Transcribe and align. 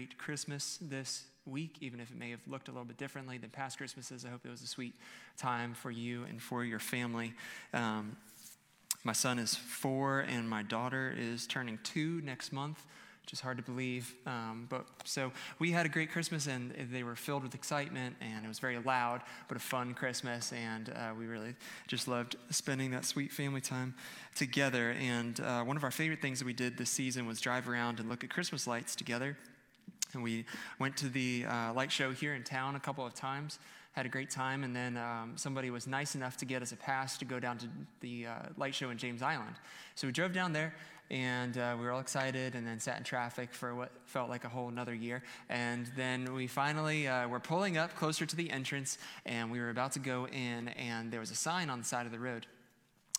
great 0.00 0.16
Christmas 0.16 0.78
this 0.80 1.24
week, 1.44 1.76
even 1.82 2.00
if 2.00 2.10
it 2.10 2.16
may 2.16 2.30
have 2.30 2.40
looked 2.46 2.68
a 2.68 2.70
little 2.70 2.86
bit 2.86 2.96
differently 2.96 3.36
than 3.36 3.50
past 3.50 3.76
Christmases. 3.76 4.24
I 4.24 4.30
hope 4.30 4.40
it 4.46 4.50
was 4.50 4.62
a 4.62 4.66
sweet 4.66 4.94
time 5.36 5.74
for 5.74 5.90
you 5.90 6.24
and 6.24 6.40
for 6.40 6.64
your 6.64 6.78
family. 6.78 7.34
Um, 7.74 8.16
my 9.04 9.12
son 9.12 9.38
is 9.38 9.54
four, 9.54 10.20
and 10.20 10.48
my 10.48 10.62
daughter 10.62 11.14
is 11.14 11.46
turning 11.46 11.78
two 11.84 12.22
next 12.22 12.50
month 12.50 12.82
which 13.22 13.34
is 13.34 13.40
hard 13.40 13.58
to 13.58 13.62
believe. 13.62 14.14
Um, 14.26 14.66
but 14.70 14.86
so 15.04 15.30
we 15.58 15.70
had 15.70 15.84
a 15.84 15.88
great 15.90 16.10
Christmas, 16.10 16.46
and 16.46 16.72
they 16.90 17.02
were 17.02 17.14
filled 17.14 17.42
with 17.42 17.54
excitement, 17.54 18.16
and 18.20 18.44
it 18.44 18.48
was 18.48 18.58
very 18.58 18.78
loud, 18.78 19.20
but 19.46 19.56
a 19.56 19.60
fun 19.60 19.92
Christmas, 19.92 20.52
and 20.52 20.88
uh, 20.88 21.12
we 21.16 21.26
really 21.26 21.54
just 21.86 22.08
loved 22.08 22.36
spending 22.50 22.90
that 22.92 23.04
sweet 23.04 23.30
family 23.30 23.60
time 23.60 23.94
together. 24.34 24.96
And 24.98 25.38
uh, 25.38 25.62
one 25.62 25.76
of 25.76 25.84
our 25.84 25.90
favorite 25.90 26.22
things 26.22 26.40
that 26.40 26.46
we 26.46 26.54
did 26.54 26.78
this 26.78 26.90
season 26.90 27.26
was 27.26 27.40
drive 27.40 27.68
around 27.68 28.00
and 28.00 28.08
look 28.08 28.24
at 28.24 28.30
Christmas 28.30 28.66
lights 28.66 28.96
together. 28.96 29.36
And 30.14 30.22
we 30.22 30.44
went 30.78 30.96
to 30.98 31.08
the 31.08 31.44
uh, 31.46 31.72
light 31.72 31.92
show 31.92 32.12
here 32.12 32.34
in 32.34 32.42
town 32.42 32.76
a 32.76 32.80
couple 32.80 33.06
of 33.06 33.14
times 33.14 33.58
had 33.92 34.06
a 34.06 34.08
great 34.08 34.30
time, 34.30 34.62
and 34.62 34.74
then 34.74 34.96
um, 34.96 35.32
somebody 35.34 35.68
was 35.68 35.88
nice 35.88 36.14
enough 36.14 36.36
to 36.36 36.44
get 36.44 36.62
us 36.62 36.70
a 36.70 36.76
pass 36.76 37.18
to 37.18 37.24
go 37.24 37.40
down 37.40 37.58
to 37.58 37.66
the 38.00 38.26
uh, 38.26 38.34
light 38.56 38.72
show 38.72 38.90
in 38.90 38.96
James 38.96 39.20
Island. 39.20 39.56
So 39.96 40.06
we 40.06 40.12
drove 40.12 40.32
down 40.32 40.52
there, 40.52 40.74
and 41.10 41.58
uh, 41.58 41.74
we 41.76 41.84
were 41.84 41.90
all 41.90 42.00
excited 42.00 42.54
and 42.54 42.64
then 42.64 42.78
sat 42.78 42.98
in 42.98 43.04
traffic 43.04 43.52
for 43.52 43.74
what 43.74 43.90
felt 44.06 44.30
like 44.30 44.44
a 44.44 44.48
whole 44.48 44.68
another 44.68 44.94
year 44.94 45.24
and 45.48 45.90
then 45.96 46.32
we 46.34 46.46
finally 46.46 47.08
uh, 47.08 47.26
were 47.26 47.40
pulling 47.40 47.76
up 47.76 47.96
closer 47.96 48.24
to 48.24 48.36
the 48.36 48.48
entrance 48.48 48.96
and 49.26 49.50
we 49.50 49.58
were 49.58 49.70
about 49.70 49.90
to 49.90 49.98
go 49.98 50.28
in 50.28 50.68
and 50.68 51.10
there 51.10 51.18
was 51.18 51.32
a 51.32 51.34
sign 51.36 51.68
on 51.68 51.80
the 51.80 51.84
side 51.84 52.06
of 52.06 52.12
the 52.12 52.18
road 52.18 52.46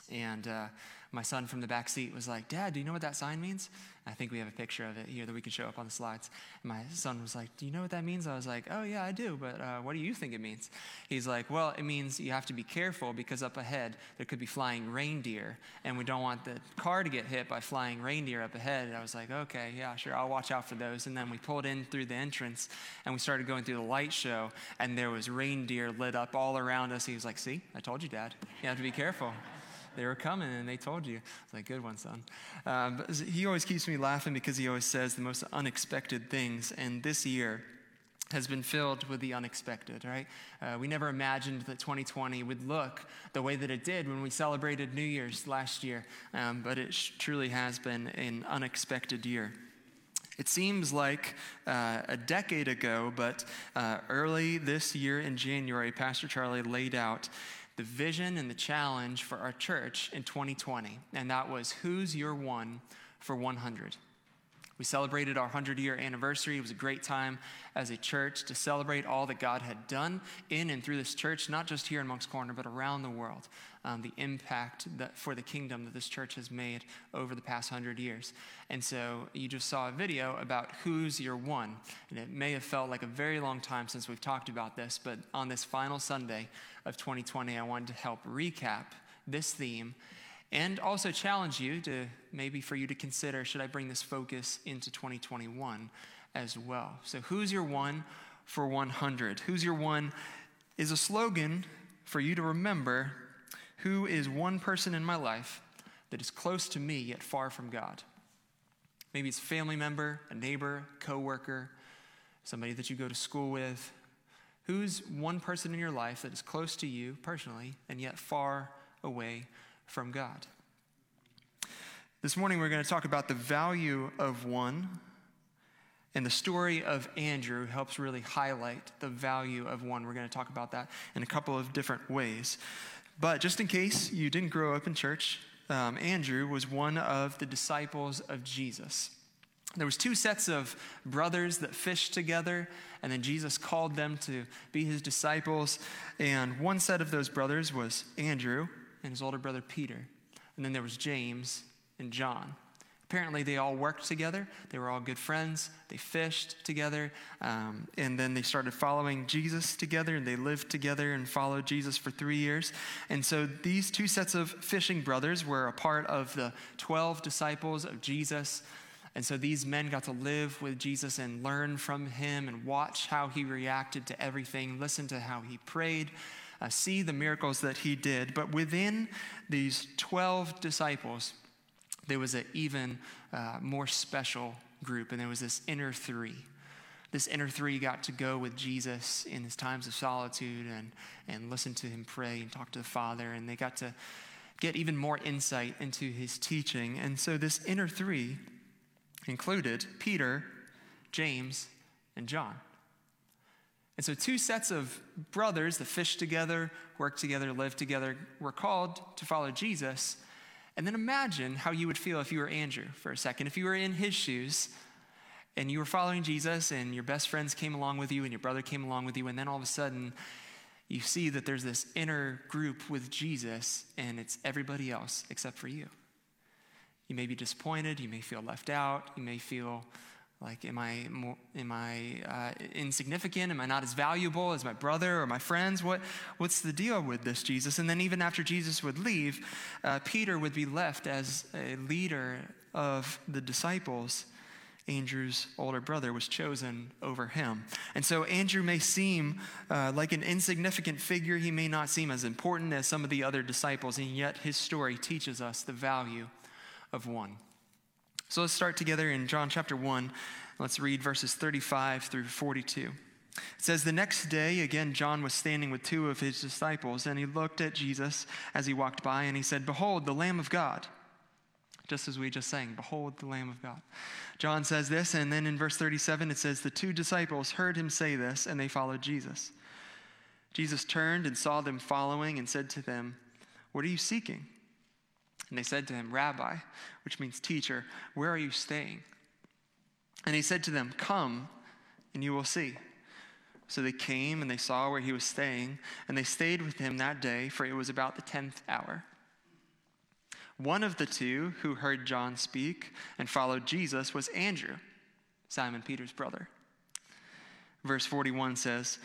and 0.09 0.47
uh, 0.47 0.67
my 1.11 1.21
son 1.21 1.45
from 1.45 1.61
the 1.61 1.67
back 1.67 1.89
seat 1.89 2.13
was 2.13 2.27
like, 2.27 2.47
Dad, 2.47 2.73
do 2.73 2.79
you 2.79 2.85
know 2.85 2.93
what 2.93 3.01
that 3.01 3.15
sign 3.15 3.41
means? 3.41 3.69
I 4.07 4.11
think 4.11 4.31
we 4.31 4.39
have 4.39 4.47
a 4.47 4.51
picture 4.51 4.85
of 4.85 4.97
it 4.97 5.07
here 5.07 5.27
that 5.27 5.33
we 5.33 5.41
can 5.41 5.51
show 5.51 5.65
up 5.65 5.77
on 5.77 5.85
the 5.85 5.91
slides. 5.91 6.31
And 6.63 6.71
my 6.71 6.81
son 6.91 7.21
was 7.21 7.35
like, 7.35 7.55
Do 7.57 7.67
you 7.67 7.71
know 7.71 7.81
what 7.81 7.91
that 7.91 8.03
means? 8.03 8.25
I 8.25 8.35
was 8.35 8.47
like, 8.47 8.65
Oh, 8.71 8.81
yeah, 8.81 9.03
I 9.03 9.11
do, 9.11 9.37
but 9.39 9.61
uh, 9.61 9.77
what 9.77 9.93
do 9.93 9.99
you 9.99 10.15
think 10.15 10.33
it 10.33 10.41
means? 10.41 10.71
He's 11.07 11.27
like, 11.27 11.49
Well, 11.51 11.75
it 11.77 11.83
means 11.83 12.19
you 12.19 12.31
have 12.31 12.47
to 12.47 12.53
be 12.53 12.63
careful 12.63 13.13
because 13.13 13.43
up 13.43 13.57
ahead 13.57 13.97
there 14.17 14.25
could 14.25 14.39
be 14.39 14.47
flying 14.47 14.91
reindeer, 14.91 15.57
and 15.83 15.97
we 15.99 16.03
don't 16.03 16.23
want 16.23 16.43
the 16.43 16.55
car 16.77 17.03
to 17.03 17.09
get 17.09 17.25
hit 17.25 17.47
by 17.47 17.59
flying 17.59 18.01
reindeer 18.01 18.41
up 18.41 18.55
ahead. 18.55 18.87
And 18.87 18.97
I 18.97 19.01
was 19.01 19.13
like, 19.13 19.29
Okay, 19.29 19.71
yeah, 19.77 19.95
sure, 19.95 20.15
I'll 20.15 20.29
watch 20.29 20.49
out 20.49 20.67
for 20.67 20.75
those. 20.75 21.05
And 21.05 21.15
then 21.15 21.29
we 21.29 21.37
pulled 21.37 21.67
in 21.67 21.85
through 21.85 22.07
the 22.07 22.15
entrance 22.15 22.69
and 23.05 23.13
we 23.13 23.19
started 23.19 23.45
going 23.45 23.63
through 23.63 23.75
the 23.75 23.81
light 23.81 24.11
show, 24.11 24.51
and 24.79 24.97
there 24.97 25.11
was 25.11 25.29
reindeer 25.29 25.91
lit 25.91 26.15
up 26.15 26.35
all 26.35 26.57
around 26.57 26.91
us. 26.91 27.05
He 27.05 27.13
was 27.13 27.25
like, 27.25 27.37
See, 27.37 27.61
I 27.75 27.79
told 27.79 28.01
you, 28.01 28.09
Dad, 28.09 28.33
you 28.63 28.67
have 28.67 28.77
to 28.77 28.83
be 28.83 28.91
careful 28.91 29.31
they 29.95 30.05
were 30.05 30.15
coming 30.15 30.49
and 30.49 30.67
they 30.67 30.77
told 30.77 31.05
you. 31.05 31.21
It's 31.43 31.53
like, 31.53 31.65
good 31.65 31.83
one, 31.83 31.97
son. 31.97 32.23
Um, 32.65 33.05
he 33.25 33.45
always 33.45 33.65
keeps 33.65 33.87
me 33.87 33.97
laughing 33.97 34.33
because 34.33 34.57
he 34.57 34.67
always 34.67 34.85
says 34.85 35.15
the 35.15 35.21
most 35.21 35.43
unexpected 35.51 36.29
things. 36.29 36.71
And 36.77 37.03
this 37.03 37.25
year, 37.25 37.63
has 38.31 38.47
been 38.47 38.63
filled 38.63 39.03
with 39.05 39.19
the 39.19 39.33
unexpected, 39.33 40.05
right? 40.05 40.27
Uh, 40.61 40.77
we 40.79 40.87
never 40.87 41.09
imagined 41.09 41.61
that 41.63 41.79
2020 41.79 42.43
would 42.43 42.67
look 42.67 43.05
the 43.33 43.41
way 43.41 43.55
that 43.55 43.69
it 43.69 43.83
did 43.83 44.07
when 44.07 44.21
we 44.21 44.29
celebrated 44.29 44.93
New 44.93 45.01
Year's 45.01 45.47
last 45.47 45.83
year, 45.83 46.05
um, 46.33 46.61
but 46.63 46.77
it 46.77 46.93
sh- 46.93 47.11
truly 47.17 47.49
has 47.49 47.79
been 47.79 48.07
an 48.07 48.45
unexpected 48.49 49.25
year. 49.25 49.53
It 50.37 50.47
seems 50.47 50.91
like 50.91 51.35
uh, 51.67 52.01
a 52.07 52.17
decade 52.17 52.67
ago, 52.67 53.11
but 53.15 53.43
uh, 53.75 53.99
early 54.09 54.57
this 54.57 54.95
year 54.95 55.19
in 55.19 55.37
January, 55.37 55.91
Pastor 55.91 56.27
Charlie 56.27 56.63
laid 56.63 56.95
out 56.95 57.29
the 57.77 57.83
vision 57.83 58.37
and 58.37 58.49
the 58.49 58.55
challenge 58.55 59.23
for 59.23 59.37
our 59.37 59.51
church 59.53 60.09
in 60.13 60.23
2020, 60.23 60.99
and 61.13 61.29
that 61.31 61.49
was 61.49 61.71
Who's 61.71 62.15
Your 62.15 62.35
One 62.35 62.81
for 63.19 63.35
100? 63.35 63.97
We 64.81 64.85
celebrated 64.85 65.37
our 65.37 65.43
100 65.43 65.77
year 65.77 65.95
anniversary. 65.95 66.57
It 66.57 66.61
was 66.61 66.71
a 66.71 66.73
great 66.73 67.03
time 67.03 67.37
as 67.75 67.91
a 67.91 67.97
church 67.97 68.45
to 68.45 68.55
celebrate 68.55 69.05
all 69.05 69.27
that 69.27 69.37
God 69.37 69.61
had 69.61 69.85
done 69.85 70.21
in 70.49 70.71
and 70.71 70.83
through 70.83 70.97
this 70.97 71.13
church, 71.13 71.51
not 71.51 71.67
just 71.67 71.85
here 71.85 72.01
in 72.01 72.07
Moncks 72.07 72.25
Corner, 72.25 72.51
but 72.51 72.65
around 72.65 73.03
the 73.03 73.09
world. 73.11 73.47
Um, 73.85 74.01
the 74.01 74.11
impact 74.17 74.87
that, 74.97 75.15
for 75.15 75.35
the 75.35 75.43
kingdom 75.43 75.85
that 75.85 75.93
this 75.93 76.09
church 76.09 76.33
has 76.33 76.49
made 76.49 76.83
over 77.13 77.35
the 77.35 77.43
past 77.43 77.71
100 77.71 77.99
years. 77.99 78.33
And 78.71 78.83
so 78.83 79.29
you 79.33 79.47
just 79.47 79.69
saw 79.69 79.87
a 79.87 79.91
video 79.91 80.35
about 80.41 80.71
who's 80.83 81.21
your 81.21 81.37
one. 81.37 81.75
And 82.09 82.17
it 82.17 82.31
may 82.31 82.53
have 82.53 82.63
felt 82.63 82.89
like 82.89 83.03
a 83.03 83.07
very 83.07 83.39
long 83.39 83.59
time 83.61 83.87
since 83.87 84.09
we've 84.09 84.19
talked 84.19 84.49
about 84.49 84.75
this, 84.75 84.99
but 85.03 85.19
on 85.31 85.47
this 85.47 85.63
final 85.63 85.99
Sunday, 85.99 86.49
of 86.85 86.97
2020, 86.97 87.55
I 87.55 87.61
wanted 87.61 87.89
to 87.89 87.93
help 87.93 88.23
recap 88.25 88.85
this 89.27 89.53
theme 89.53 89.93
and 90.51 90.79
also 90.79 91.11
challenge 91.11 91.59
you 91.59 91.81
to 91.81 92.05
maybe 92.31 92.61
for 92.61 92.75
you 92.75 92.87
to 92.87 92.95
consider 92.95 93.45
should 93.45 93.61
I 93.61 93.67
bring 93.67 93.87
this 93.87 94.01
focus 94.01 94.59
into 94.65 94.91
2021 94.91 95.89
as 96.35 96.57
well. 96.57 96.99
So, 97.03 97.19
who's 97.21 97.51
your 97.51 97.63
one 97.63 98.03
for 98.45 98.67
100? 98.67 99.41
Who's 99.41 99.63
your 99.63 99.73
one 99.73 100.11
is 100.77 100.91
a 100.91 100.97
slogan 100.97 101.65
for 102.03 102.19
you 102.19 102.35
to 102.35 102.41
remember 102.41 103.11
who 103.77 104.05
is 104.05 104.27
one 104.29 104.59
person 104.59 104.93
in 104.93 105.03
my 105.03 105.15
life 105.15 105.61
that 106.09 106.21
is 106.21 106.29
close 106.29 106.67
to 106.69 106.79
me 106.79 106.99
yet 106.99 107.23
far 107.23 107.49
from 107.49 107.69
God. 107.69 108.03
Maybe 109.13 109.29
it's 109.29 109.39
a 109.39 109.41
family 109.41 109.75
member, 109.75 110.21
a 110.29 110.35
neighbor, 110.35 110.85
coworker, 110.99 111.69
somebody 112.43 112.73
that 112.73 112.89
you 112.89 112.95
go 112.95 113.07
to 113.07 113.15
school 113.15 113.49
with, 113.49 113.91
Who's 114.65 115.01
one 115.07 115.39
person 115.39 115.73
in 115.73 115.79
your 115.79 115.91
life 115.91 116.21
that 116.21 116.33
is 116.33 116.41
close 116.41 116.75
to 116.77 116.87
you 116.87 117.17
personally 117.23 117.73
and 117.89 117.99
yet 117.99 118.17
far 118.17 118.69
away 119.03 119.45
from 119.85 120.11
God? 120.11 120.47
This 122.21 122.37
morning, 122.37 122.59
we're 122.59 122.69
going 122.69 122.83
to 122.83 122.89
talk 122.89 123.05
about 123.05 123.27
the 123.27 123.33
value 123.33 124.11
of 124.19 124.45
one. 124.45 124.87
And 126.13 126.25
the 126.25 126.29
story 126.29 126.83
of 126.83 127.09
Andrew 127.17 127.65
helps 127.65 127.97
really 127.97 128.21
highlight 128.21 128.91
the 128.99 129.07
value 129.07 129.65
of 129.65 129.81
one. 129.83 130.05
We're 130.05 130.13
going 130.13 130.27
to 130.27 130.33
talk 130.33 130.49
about 130.49 130.71
that 130.71 130.89
in 131.15 131.23
a 131.23 131.25
couple 131.25 131.57
of 131.57 131.73
different 131.73 132.09
ways. 132.11 132.57
But 133.19 133.41
just 133.41 133.59
in 133.59 133.67
case 133.67 134.11
you 134.11 134.29
didn't 134.29 134.49
grow 134.49 134.75
up 134.75 134.87
in 134.87 134.93
church, 134.93 135.39
um, 135.69 135.97
Andrew 135.99 136.47
was 136.47 136.69
one 136.69 136.97
of 136.97 137.39
the 137.39 137.45
disciples 137.45 138.19
of 138.19 138.43
Jesus. 138.43 139.11
There 139.75 139.85
was 139.85 139.95
two 139.95 140.15
sets 140.15 140.49
of 140.49 140.75
brothers 141.05 141.59
that 141.59 141.73
fished 141.73 142.13
together, 142.13 142.67
and 143.01 143.11
then 143.11 143.21
Jesus 143.21 143.57
called 143.57 143.95
them 143.95 144.17
to 144.23 144.45
be 144.73 144.83
his 144.83 145.01
disciples. 145.01 145.79
And 146.19 146.59
one 146.59 146.79
set 146.79 146.99
of 146.99 147.09
those 147.09 147.29
brothers 147.29 147.73
was 147.73 148.03
Andrew 148.17 148.67
and 149.03 149.11
his 149.11 149.21
older 149.21 149.37
brother 149.37 149.61
Peter. 149.61 150.07
And 150.55 150.65
then 150.65 150.73
there 150.73 150.81
was 150.81 150.97
James 150.97 151.63
and 151.99 152.11
John. 152.11 152.55
Apparently, 153.11 153.43
they 153.43 153.57
all 153.57 153.75
worked 153.75 154.07
together. 154.07 154.47
They 154.69 154.77
were 154.77 154.89
all 154.89 155.01
good 155.01 155.19
friends. 155.19 155.69
They 155.89 155.97
fished 155.97 156.55
together. 156.63 157.11
Um, 157.41 157.89
and 157.97 158.17
then 158.17 158.33
they 158.33 158.41
started 158.41 158.73
following 158.73 159.27
Jesus 159.27 159.75
together, 159.75 160.15
and 160.15 160.25
they 160.25 160.37
lived 160.37 160.69
together 160.69 161.11
and 161.11 161.27
followed 161.27 161.65
Jesus 161.65 161.97
for 161.97 162.09
three 162.09 162.37
years. 162.37 162.71
And 163.09 163.25
so 163.25 163.49
these 163.63 163.91
two 163.91 164.07
sets 164.07 164.33
of 164.33 164.49
fishing 164.49 165.01
brothers 165.01 165.45
were 165.45 165.67
a 165.67 165.73
part 165.73 166.07
of 166.07 166.33
the 166.35 166.53
12 166.77 167.21
disciples 167.21 167.83
of 167.83 167.99
Jesus. 167.99 168.63
And 169.13 169.25
so 169.25 169.35
these 169.35 169.65
men 169.65 169.89
got 169.89 170.05
to 170.05 170.13
live 170.13 170.61
with 170.61 170.79
Jesus 170.79 171.19
and 171.19 171.43
learn 171.43 171.75
from 171.75 172.05
him 172.05 172.47
and 172.47 172.63
watch 172.63 173.07
how 173.07 173.27
he 173.27 173.43
reacted 173.43 174.05
to 174.07 174.21
everything, 174.21 174.79
listen 174.79 175.07
to 175.07 175.19
how 175.19 175.41
he 175.41 175.57
prayed, 175.65 176.11
uh, 176.61 176.69
see 176.69 177.01
the 177.01 177.13
miracles 177.13 177.61
that 177.61 177.77
he 177.77 177.95
did. 177.95 178.33
But 178.33 178.53
within 178.53 179.09
these 179.49 179.87
12 179.97 180.59
disciples, 180.59 181.33
there 182.07 182.19
was 182.19 182.35
an 182.35 182.45
even 182.53 182.99
uh, 183.33 183.57
more 183.61 183.87
special 183.87 184.55
group, 184.83 185.11
and 185.11 185.19
there 185.19 185.27
was 185.27 185.39
this 185.39 185.61
inner 185.67 185.91
three. 185.91 186.35
This 187.11 187.27
inner 187.27 187.49
three 187.49 187.77
got 187.79 188.03
to 188.03 188.11
go 188.11 188.37
with 188.37 188.55
Jesus 188.55 189.25
in 189.25 189.43
his 189.43 189.55
times 189.55 189.85
of 189.85 189.93
solitude 189.93 190.67
and, 190.67 190.91
and 191.27 191.49
listen 191.49 191.73
to 191.75 191.87
him 191.87 192.05
pray 192.05 192.39
and 192.41 192.51
talk 192.51 192.71
to 192.71 192.79
the 192.79 192.85
Father, 192.85 193.33
and 193.33 193.49
they 193.49 193.55
got 193.55 193.75
to 193.77 193.93
get 194.61 194.75
even 194.75 194.95
more 194.95 195.19
insight 195.25 195.75
into 195.79 196.09
his 196.09 196.37
teaching. 196.37 196.99
And 196.99 197.19
so, 197.19 197.37
this 197.37 197.63
inner 197.65 197.87
three 197.87 198.37
included 199.27 199.85
Peter, 199.99 200.45
James, 201.11 201.67
and 202.15 202.27
John. 202.27 202.55
And 203.97 204.05
so, 204.05 204.13
two 204.13 204.37
sets 204.37 204.71
of 204.71 204.99
brothers 205.31 205.77
that 205.77 205.85
fished 205.85 206.19
together, 206.19 206.71
worked 206.97 207.19
together, 207.19 207.51
lived 207.53 207.77
together, 207.77 208.17
were 208.39 208.51
called 208.51 209.01
to 209.17 209.25
follow 209.25 209.51
Jesus. 209.51 210.17
And 210.77 210.87
then 210.87 210.95
imagine 210.95 211.55
how 211.55 211.71
you 211.71 211.87
would 211.87 211.97
feel 211.97 212.19
if 212.21 212.31
you 212.31 212.39
were 212.39 212.47
Andrew 212.47 212.85
for 212.95 213.11
a 213.11 213.17
second. 213.17 213.47
If 213.47 213.57
you 213.57 213.65
were 213.65 213.75
in 213.75 213.93
his 213.93 214.13
shoes 214.13 214.69
and 215.57 215.69
you 215.69 215.79
were 215.79 215.85
following 215.85 216.23
Jesus 216.23 216.71
and 216.71 216.93
your 216.95 217.03
best 217.03 217.27
friends 217.27 217.53
came 217.53 217.75
along 217.75 217.97
with 217.97 218.11
you 218.11 218.23
and 218.23 218.31
your 218.31 218.39
brother 218.39 218.61
came 218.61 218.85
along 218.85 219.05
with 219.05 219.17
you, 219.17 219.27
and 219.27 219.37
then 219.37 219.47
all 219.47 219.57
of 219.57 219.63
a 219.63 219.67
sudden 219.67 220.13
you 220.87 221.01
see 221.01 221.29
that 221.29 221.45
there's 221.45 221.63
this 221.63 221.85
inner 221.95 222.41
group 222.47 222.89
with 222.89 223.09
Jesus 223.09 223.85
and 223.97 224.19
it's 224.19 224.37
everybody 224.43 224.91
else 224.91 225.23
except 225.29 225.57
for 225.57 225.67
you. 225.67 225.87
You 227.07 227.15
may 227.15 227.27
be 227.27 227.35
disappointed. 227.35 227.99
You 227.99 228.07
may 228.07 228.21
feel 228.21 228.41
left 228.41 228.69
out. 228.69 229.09
You 229.17 229.23
may 229.23 229.37
feel 229.37 229.83
like, 230.41 230.65
am 230.65 230.79
I, 230.79 231.07
more, 231.11 231.37
am 231.55 231.71
I 231.71 232.21
uh, 232.27 232.51
insignificant? 232.73 233.51
Am 233.51 233.61
I 233.61 233.67
not 233.67 233.83
as 233.83 233.93
valuable 233.93 234.53
as 234.53 234.65
my 234.65 234.73
brother 234.73 235.21
or 235.21 235.27
my 235.27 235.37
friends? 235.37 235.83
What, 235.83 236.01
what's 236.37 236.61
the 236.61 236.73
deal 236.73 236.99
with 236.99 237.23
this, 237.23 237.43
Jesus? 237.43 237.77
And 237.77 237.87
then, 237.87 238.01
even 238.01 238.23
after 238.23 238.41
Jesus 238.41 238.81
would 238.81 238.97
leave, 238.97 239.45
uh, 239.83 239.99
Peter 240.03 240.39
would 240.39 240.53
be 240.53 240.65
left 240.65 241.05
as 241.05 241.45
a 241.53 241.75
leader 241.75 242.39
of 242.73 243.19
the 243.27 243.39
disciples. 243.39 244.25
Andrew's 244.87 245.45
older 245.59 245.79
brother 245.79 246.11
was 246.11 246.27
chosen 246.27 246.91
over 247.03 247.27
him. 247.27 247.63
And 247.93 248.03
so 248.03 248.23
Andrew 248.23 248.63
may 248.63 248.79
seem 248.79 249.39
uh, 249.69 249.91
like 249.95 250.11
an 250.11 250.23
insignificant 250.23 250.99
figure. 250.99 251.37
He 251.37 251.51
may 251.51 251.67
not 251.67 251.87
seem 251.87 252.09
as 252.09 252.23
important 252.23 252.73
as 252.73 252.87
some 252.87 253.03
of 253.03 253.11
the 253.11 253.23
other 253.23 253.43
disciples, 253.43 253.99
and 253.99 254.07
yet 254.07 254.39
his 254.39 254.57
story 254.57 254.97
teaches 254.97 255.39
us 255.39 255.61
the 255.61 255.71
value 255.71 256.27
of 256.91 257.05
one. 257.05 257.37
So 258.31 258.39
let's 258.39 258.53
start 258.53 258.77
together 258.77 259.11
in 259.11 259.27
John 259.27 259.49
chapter 259.49 259.75
1. 259.75 260.09
Let's 260.57 260.79
read 260.79 261.03
verses 261.03 261.33
35 261.33 262.05
through 262.05 262.23
42. 262.23 262.79
It 262.79 262.91
says, 263.57 263.83
The 263.83 263.91
next 263.91 264.27
day, 264.27 264.61
again, 264.61 264.93
John 264.93 265.21
was 265.21 265.33
standing 265.33 265.69
with 265.69 265.83
two 265.83 266.09
of 266.09 266.21
his 266.21 266.39
disciples, 266.39 267.05
and 267.07 267.19
he 267.19 267.25
looked 267.25 267.59
at 267.59 267.75
Jesus 267.75 268.25
as 268.53 268.65
he 268.65 268.73
walked 268.73 269.03
by, 269.03 269.23
and 269.23 269.35
he 269.35 269.43
said, 269.43 269.65
Behold, 269.65 270.05
the 270.05 270.13
Lamb 270.13 270.39
of 270.39 270.49
God 270.49 270.87
just 271.89 272.07
as 272.07 272.17
we 272.17 272.29
just 272.29 272.47
sang, 272.47 272.71
Behold 272.73 273.17
the 273.17 273.25
Lamb 273.25 273.49
of 273.49 273.61
God. 273.61 273.81
John 274.37 274.63
says 274.63 274.87
this, 274.87 275.13
and 275.13 275.33
then 275.33 275.45
in 275.45 275.57
verse 275.57 275.75
37 275.75 276.31
it 276.31 276.37
says, 276.37 276.61
The 276.61 276.69
two 276.69 276.93
disciples 276.93 277.51
heard 277.51 277.75
him 277.75 277.89
say 277.89 278.15
this, 278.15 278.47
and 278.47 278.57
they 278.57 278.69
followed 278.69 279.01
Jesus. 279.01 279.51
Jesus 280.53 280.85
turned 280.85 281.27
and 281.27 281.37
saw 281.37 281.59
them 281.59 281.79
following 281.79 282.39
and 282.39 282.47
said 282.47 282.69
to 282.69 282.81
them, 282.81 283.17
What 283.73 283.83
are 283.83 283.89
you 283.89 283.97
seeking? 283.97 284.45
And 285.51 285.57
they 285.57 285.63
said 285.63 285.85
to 285.89 285.93
him, 285.93 286.13
Rabbi, 286.13 286.55
which 287.03 287.19
means 287.19 287.39
teacher, 287.39 287.83
where 288.15 288.31
are 288.31 288.37
you 288.37 288.51
staying? 288.51 289.03
And 290.25 290.33
he 290.33 290.41
said 290.41 290.63
to 290.63 290.71
them, 290.71 290.93
Come, 290.97 291.49
and 292.13 292.23
you 292.23 292.33
will 292.33 292.45
see. 292.45 292.75
So 293.67 293.81
they 293.81 293.91
came 293.91 294.41
and 294.41 294.49
they 294.49 294.57
saw 294.57 294.89
where 294.89 295.01
he 295.01 295.11
was 295.11 295.25
staying, 295.25 295.77
and 296.07 296.17
they 296.17 296.23
stayed 296.23 296.61
with 296.61 296.77
him 296.77 296.97
that 296.97 297.21
day, 297.21 297.49
for 297.49 297.65
it 297.65 297.73
was 297.73 297.89
about 297.89 298.15
the 298.15 298.21
tenth 298.21 298.61
hour. 298.69 299.03
One 300.55 300.83
of 300.83 300.95
the 300.95 301.05
two 301.05 301.53
who 301.61 301.75
heard 301.75 302.05
John 302.05 302.37
speak 302.37 302.93
and 303.17 303.29
followed 303.29 303.65
Jesus 303.65 304.13
was 304.13 304.29
Andrew, 304.29 304.75
Simon 305.49 305.81
Peter's 305.81 306.11
brother. 306.13 306.47
Verse 307.83 308.05
41 308.05 308.55
says, 308.55 308.99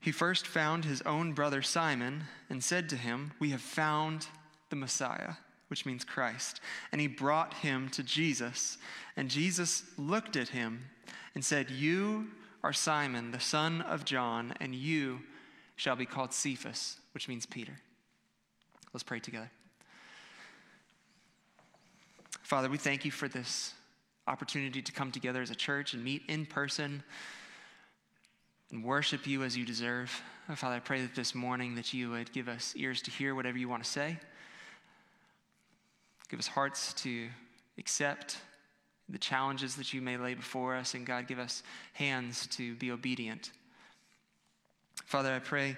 He 0.00 0.10
first 0.10 0.46
found 0.46 0.84
his 0.84 1.02
own 1.02 1.34
brother 1.34 1.62
Simon 1.62 2.24
and 2.50 2.64
said 2.64 2.88
to 2.88 2.96
him, 2.96 3.32
We 3.38 3.50
have 3.50 3.60
found 3.60 4.26
the 4.70 4.76
Messiah, 4.76 5.34
which 5.68 5.86
means 5.86 6.04
Christ. 6.04 6.60
And 6.92 7.00
he 7.00 7.06
brought 7.06 7.54
him 7.54 7.88
to 7.90 8.02
Jesus. 8.02 8.78
And 9.16 9.28
Jesus 9.28 9.84
looked 9.96 10.36
at 10.36 10.48
him 10.48 10.86
and 11.34 11.44
said, 11.44 11.70
You 11.70 12.28
are 12.64 12.72
Simon, 12.72 13.30
the 13.30 13.40
son 13.40 13.82
of 13.82 14.04
John, 14.04 14.54
and 14.60 14.74
you 14.74 15.20
shall 15.76 15.96
be 15.96 16.06
called 16.06 16.32
Cephas, 16.32 16.98
which 17.12 17.28
means 17.28 17.46
Peter. 17.46 17.78
Let's 18.92 19.04
pray 19.04 19.20
together. 19.20 19.50
Father, 22.42 22.68
we 22.68 22.78
thank 22.78 23.04
you 23.04 23.10
for 23.10 23.28
this 23.28 23.74
opportunity 24.26 24.82
to 24.82 24.92
come 24.92 25.12
together 25.12 25.42
as 25.42 25.50
a 25.50 25.54
church 25.54 25.94
and 25.94 26.02
meet 26.02 26.22
in 26.28 26.46
person 26.46 27.02
and 28.70 28.84
worship 28.84 29.26
you 29.26 29.42
as 29.42 29.56
you 29.56 29.64
deserve. 29.64 30.10
Father, 30.54 30.76
I 30.76 30.80
pray 30.80 31.02
that 31.02 31.14
this 31.14 31.34
morning 31.34 31.74
that 31.74 31.92
you 31.92 32.10
would 32.10 32.32
give 32.32 32.48
us 32.48 32.74
ears 32.76 33.02
to 33.02 33.10
hear 33.10 33.34
whatever 33.34 33.58
you 33.58 33.68
want 33.68 33.84
to 33.84 33.88
say. 33.88 34.18
Give 36.28 36.38
us 36.38 36.46
hearts 36.46 36.92
to 36.94 37.28
accept 37.78 38.38
the 39.08 39.18
challenges 39.18 39.76
that 39.76 39.94
you 39.94 40.02
may 40.02 40.16
lay 40.16 40.34
before 40.34 40.76
us, 40.76 40.94
and 40.94 41.06
God, 41.06 41.26
give 41.26 41.38
us 41.38 41.62
hands 41.94 42.46
to 42.48 42.74
be 42.74 42.90
obedient. 42.90 43.52
Father, 45.06 45.32
I 45.32 45.38
pray 45.38 45.76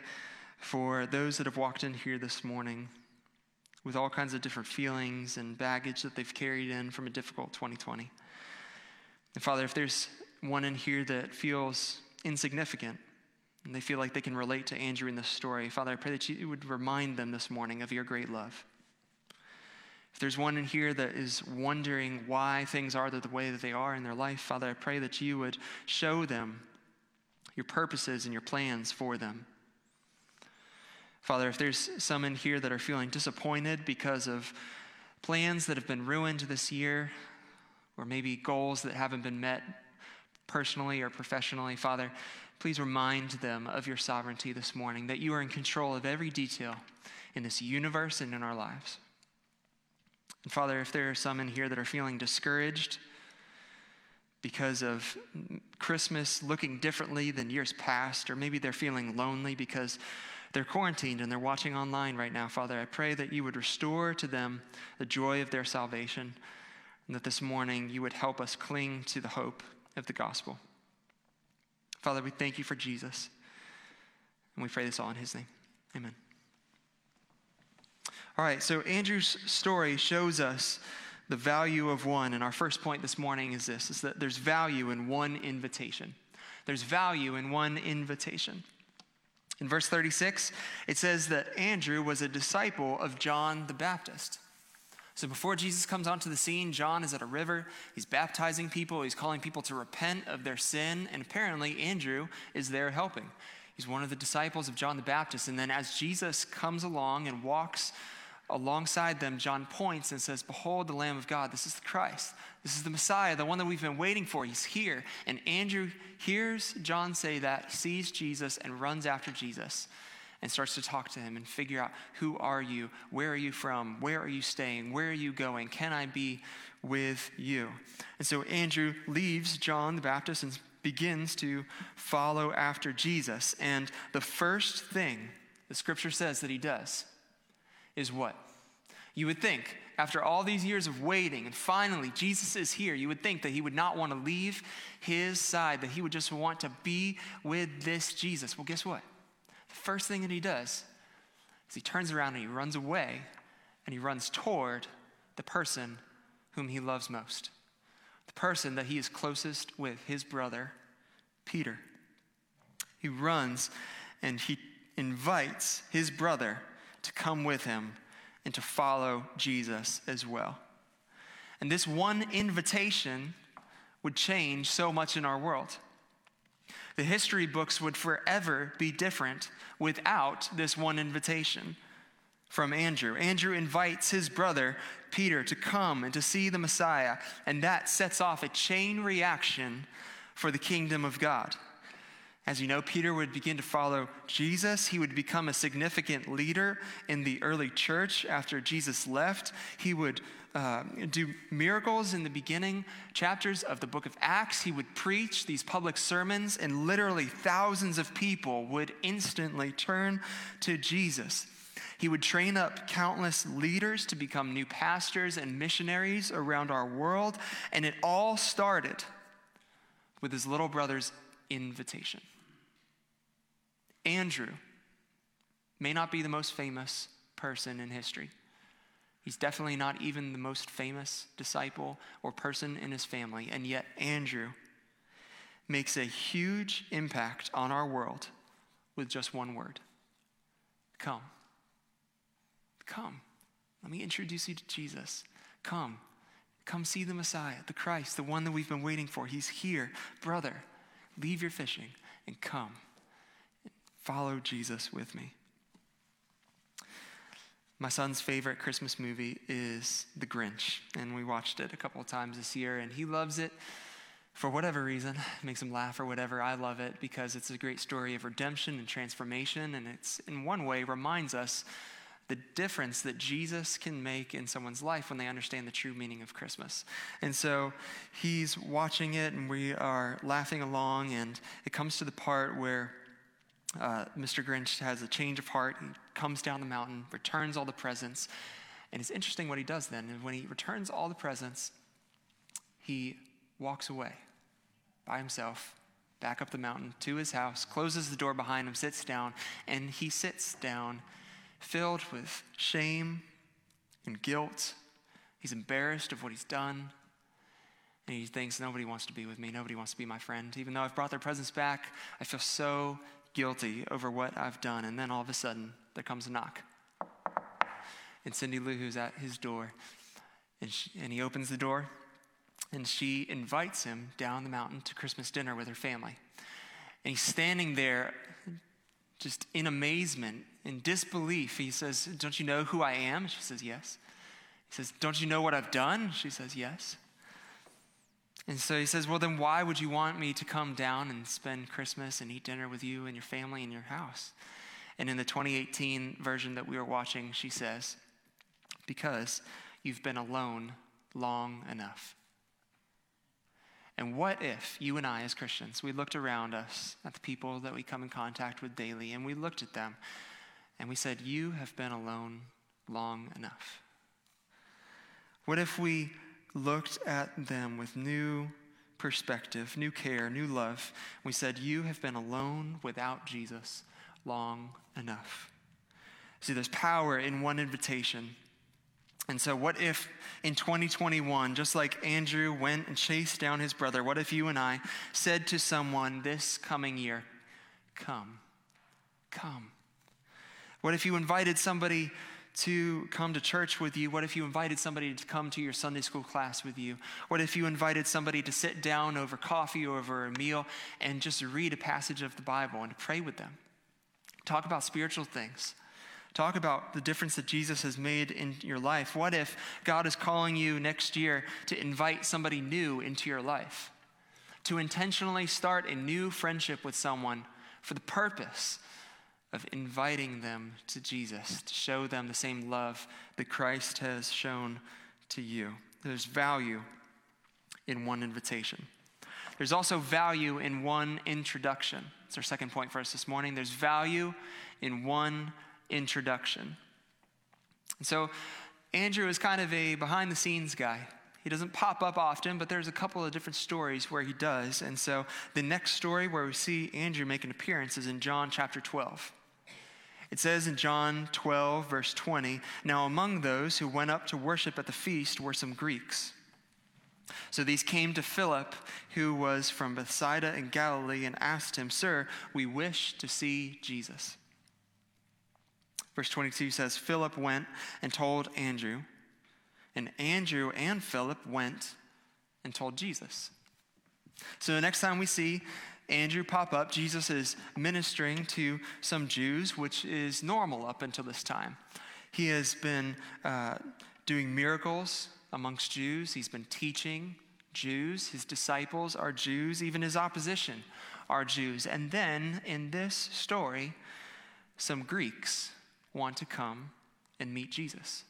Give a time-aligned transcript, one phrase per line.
[0.59, 2.89] for those that have walked in here this morning
[3.85, 7.53] with all kinds of different feelings and baggage that they've carried in from a difficult
[7.53, 8.11] 2020.
[9.35, 10.09] And Father, if there's
[10.41, 12.99] one in here that feels insignificant
[13.65, 16.11] and they feel like they can relate to Andrew in this story, Father, I pray
[16.11, 18.65] that you would remind them this morning of your great love.
[20.13, 23.73] If there's one in here that is wondering why things are the way that they
[23.73, 26.63] are in their life, Father, I pray that you would show them
[27.57, 29.47] your purposes and your plans for them.
[31.21, 34.53] Father, if there's some in here that are feeling disappointed because of
[35.23, 37.11] plans that have been ruined this year,
[37.97, 39.63] or maybe goals that haven't been met
[40.47, 42.11] personally or professionally, Father,
[42.59, 46.31] please remind them of your sovereignty this morning, that you are in control of every
[46.31, 46.75] detail
[47.35, 48.99] in this universe and in our lives.
[50.45, 52.99] And Father, if there are some in here that are feeling discouraged
[54.43, 55.19] because of
[55.79, 59.99] Christmas looking differently than years past, or maybe they're feeling lonely because
[60.53, 62.81] they're quarantined and they're watching online right now, Father.
[62.81, 64.63] I pray that you would restore to them
[64.99, 66.35] the joy of their salvation
[67.07, 69.63] and that this morning you would help us cling to the hope
[69.97, 70.59] of the gospel.
[72.01, 73.29] Father, we thank you for Jesus.
[74.57, 75.47] And we pray this all in his name.
[75.97, 76.15] Amen.
[78.41, 80.79] All right, so Andrew's story shows us
[81.29, 82.33] the value of one.
[82.33, 86.15] And our first point this morning is this is that there's value in one invitation.
[86.65, 88.65] There's value in one invitation.
[89.61, 90.53] In verse 36,
[90.89, 94.39] it says that Andrew was a disciple of John the Baptist.
[95.15, 97.67] So before Jesus comes onto the scene, John is at a river.
[97.95, 102.71] He's baptizing people, he's calling people to repent of their sin, and apparently Andrew is
[102.71, 103.31] there helping.
[103.77, 105.47] He's one of the disciples of John the Baptist.
[105.47, 107.93] And then as Jesus comes along and walks
[108.53, 111.53] alongside them, John points and says, Behold the Lamb of God.
[111.53, 112.35] This is the Christ.
[112.63, 114.45] This is the Messiah, the one that we've been waiting for.
[114.45, 115.05] He's here.
[115.27, 119.89] And Andrew hears John say that, sees Jesus, and runs after Jesus
[120.43, 122.91] and starts to talk to him and figure out who are you?
[123.11, 124.01] Where are you from?
[124.01, 124.93] Where are you staying?
[124.93, 125.69] Where are you going?
[125.69, 126.41] Can I be
[126.83, 127.69] with you?
[128.19, 131.65] And so Andrew leaves John the Baptist and begins to
[131.95, 133.55] follow after Jesus.
[133.61, 135.29] And the first thing
[135.69, 137.05] the scripture says that he does
[138.01, 138.35] is what?
[139.15, 143.07] You would think, after all these years of waiting, and finally Jesus is here, you
[143.09, 144.63] would think that he would not want to leave
[145.01, 148.57] his side, that he would just want to be with this Jesus.
[148.57, 149.03] Well, guess what?
[149.69, 150.85] The first thing that he does
[151.69, 153.21] is he turns around and he runs away
[153.87, 154.87] and he runs toward
[155.37, 155.99] the person
[156.53, 157.51] whom he loves most,
[158.27, 160.73] the person that he is closest with, his brother,
[161.45, 161.79] Peter.
[162.99, 163.71] He runs
[164.23, 164.59] and he
[164.97, 166.59] invites his brother
[167.03, 167.95] to come with him
[168.45, 170.59] and to follow Jesus as well.
[171.61, 173.35] And this one invitation
[174.03, 175.77] would change so much in our world.
[176.97, 181.77] The history books would forever be different without this one invitation
[182.49, 183.15] from Andrew.
[183.17, 184.77] Andrew invites his brother
[185.11, 187.17] Peter to come and to see the Messiah.
[187.47, 189.87] And that sets off a chain reaction
[190.35, 191.55] for the kingdom of God.
[192.47, 194.89] As you know, Peter would begin to follow Jesus.
[194.89, 196.79] He would become a significant leader
[197.09, 199.53] in the early church after Jesus left.
[199.79, 200.21] He would
[200.55, 204.63] uh, do miracles in the beginning chapters of the book of Acts.
[204.63, 210.21] He would preach these public sermons, and literally thousands of people would instantly turn
[210.61, 211.47] to Jesus.
[211.99, 217.39] He would train up countless leaders to become new pastors and missionaries around our world,
[217.73, 219.05] and it all started
[220.21, 221.13] with his little brother's
[221.51, 222.21] invitation.
[224.07, 224.49] Andrew
[225.79, 228.31] may not be the most famous person in history.
[229.23, 233.85] He's definitely not even the most famous disciple or person in his family, and yet
[233.99, 234.51] Andrew
[235.69, 238.29] makes a huge impact on our world
[238.97, 239.81] with just one word
[240.99, 241.23] Come.
[242.85, 243.23] Come.
[243.83, 245.25] Let me introduce you to Jesus.
[245.63, 245.99] Come.
[246.67, 249.27] Come see the Messiah, the Christ, the one that we've been waiting for.
[249.27, 249.93] He's here.
[250.21, 250.63] Brother,
[251.21, 251.89] leave your fishing
[252.27, 252.73] and come.
[254.03, 255.35] Follow Jesus with me.
[257.79, 262.07] My son's favorite Christmas movie is The Grinch, and we watched it a couple of
[262.07, 263.53] times this year, and he loves it
[264.35, 265.17] for whatever reason.
[265.17, 266.43] It makes him laugh or whatever.
[266.43, 270.45] I love it because it's a great story of redemption and transformation, and it's in
[270.45, 271.65] one way reminds us
[272.31, 276.23] the difference that Jesus can make in someone's life when they understand the true meaning
[276.23, 276.85] of Christmas.
[277.21, 277.73] And so
[278.23, 282.93] he's watching it, and we are laughing along, and it comes to the part where
[283.81, 284.45] uh, Mr.
[284.45, 285.75] Grinch has a change of heart.
[285.81, 288.29] He comes down the mountain, returns all the presents.
[288.93, 290.09] And it's interesting what he does then.
[290.09, 291.73] And when he returns all the presents,
[292.81, 293.17] he
[293.59, 294.13] walks away
[295.05, 295.75] by himself,
[296.21, 299.35] back up the mountain to his house, closes the door behind him, sits down,
[299.67, 301.03] and he sits down
[301.61, 303.23] filled with shame
[304.07, 304.75] and guilt.
[305.39, 306.91] He's embarrassed of what he's done.
[308.09, 309.51] And he thinks, nobody wants to be with me.
[309.53, 310.57] Nobody wants to be my friend.
[310.57, 311.87] Even though I've brought their presents back,
[312.21, 312.99] I feel so
[313.35, 314.85] guilty over what I've done.
[314.85, 316.61] And then all of a sudden, there comes a knock.
[318.25, 319.73] And Cindy Lou Who's at his door,
[320.61, 321.89] and, she, and he opens the door,
[322.73, 326.19] and she invites him down the mountain to Christmas dinner with her family.
[327.05, 328.13] And he's standing there
[329.21, 331.59] just in amazement, in disbelief.
[331.59, 333.29] He says, Don't you know who I am?
[333.29, 333.99] She says, Yes.
[334.71, 336.11] He says, Don't you know what I've done?
[336.13, 336.97] She says, Yes.
[338.49, 341.27] And so he says, Well, then why would you want me to come down and
[341.27, 344.33] spend Christmas and eat dinner with you and your family in your house?
[344.99, 347.97] And in the 2018 version that we were watching, she says,
[348.87, 349.43] Because
[349.83, 350.73] you've been alone
[351.15, 352.17] long enough.
[354.01, 357.61] And what if you and I, as Christians, we looked around us at the people
[357.61, 359.97] that we come in contact with daily and we looked at them
[360.81, 362.41] and we said, You have been alone
[362.89, 363.83] long enough?
[365.45, 366.11] What if we
[366.55, 368.49] looked at them with new
[369.01, 370.93] perspective, new care, new love.
[371.25, 373.83] We said, You have been alone without Jesus
[374.27, 375.51] long enough.
[376.41, 378.37] See, there's power in one invitation.
[379.31, 380.09] And so, what if
[380.43, 384.59] in 2021, just like Andrew went and chased down his brother, what if you and
[384.59, 384.81] I
[385.13, 387.23] said to someone this coming year,
[387.95, 388.41] Come,
[389.31, 389.71] come?
[390.81, 392.11] What if you invited somebody
[392.57, 394.11] to come to church with you?
[394.11, 396.97] What if you invited somebody to come to your Sunday school class with you?
[397.29, 400.67] What if you invited somebody to sit down over coffee or over a meal
[401.01, 403.59] and just read a passage of the Bible and pray with them?
[404.45, 405.77] Talk about spiritual things.
[406.35, 409.17] Talk about the difference that Jesus has made in your life.
[409.17, 413.91] What if God is calling you next year to invite somebody new into your life?
[414.65, 417.45] To intentionally start a new friendship with someone
[417.83, 418.79] for the purpose
[419.53, 424.79] of inviting them to Jesus, to show them the same love that Christ has shown
[425.31, 425.73] to you.
[426.05, 426.83] There's value
[427.89, 428.87] in one invitation.
[429.59, 432.05] There's also value in one introduction.
[432.27, 433.55] It's our second point for us this morning.
[433.55, 434.33] There's value
[434.81, 435.53] in one
[435.91, 436.77] introduction.
[437.99, 438.31] And so,
[438.93, 441.07] Andrew is kind of a behind the scenes guy.
[441.45, 444.83] He doesn't pop up often, but there's a couple of different stories where he does.
[444.83, 448.51] And so, the next story where we see Andrew make an appearance is in John
[448.51, 449.33] chapter 12.
[450.31, 454.79] It says in John 12, verse 20 Now among those who went up to worship
[454.79, 456.33] at the feast were some Greeks.
[457.51, 458.75] So these came to Philip,
[459.15, 464.37] who was from Bethsaida in Galilee, and asked him, Sir, we wish to see Jesus.
[466.15, 467.67] Verse 22 says, Philip went
[468.03, 469.03] and told Andrew,
[469.95, 471.95] and Andrew and Philip went
[472.65, 473.51] and told Jesus.
[474.59, 475.63] So the next time we see
[476.11, 476.91] Andrew pop up.
[476.91, 481.77] Jesus is ministering to some Jews, which is normal up until this time.
[482.33, 483.77] He has been uh,
[484.27, 486.35] doing miracles amongst Jews.
[486.35, 487.37] He's been teaching
[487.73, 488.29] Jews.
[488.29, 489.83] His disciples are Jews.
[489.83, 490.83] Even his opposition
[491.29, 491.87] are Jews.
[491.87, 493.95] And then in this story,
[494.77, 495.71] some Greeks
[496.15, 496.91] want to come
[497.39, 498.25] and meet Jesus.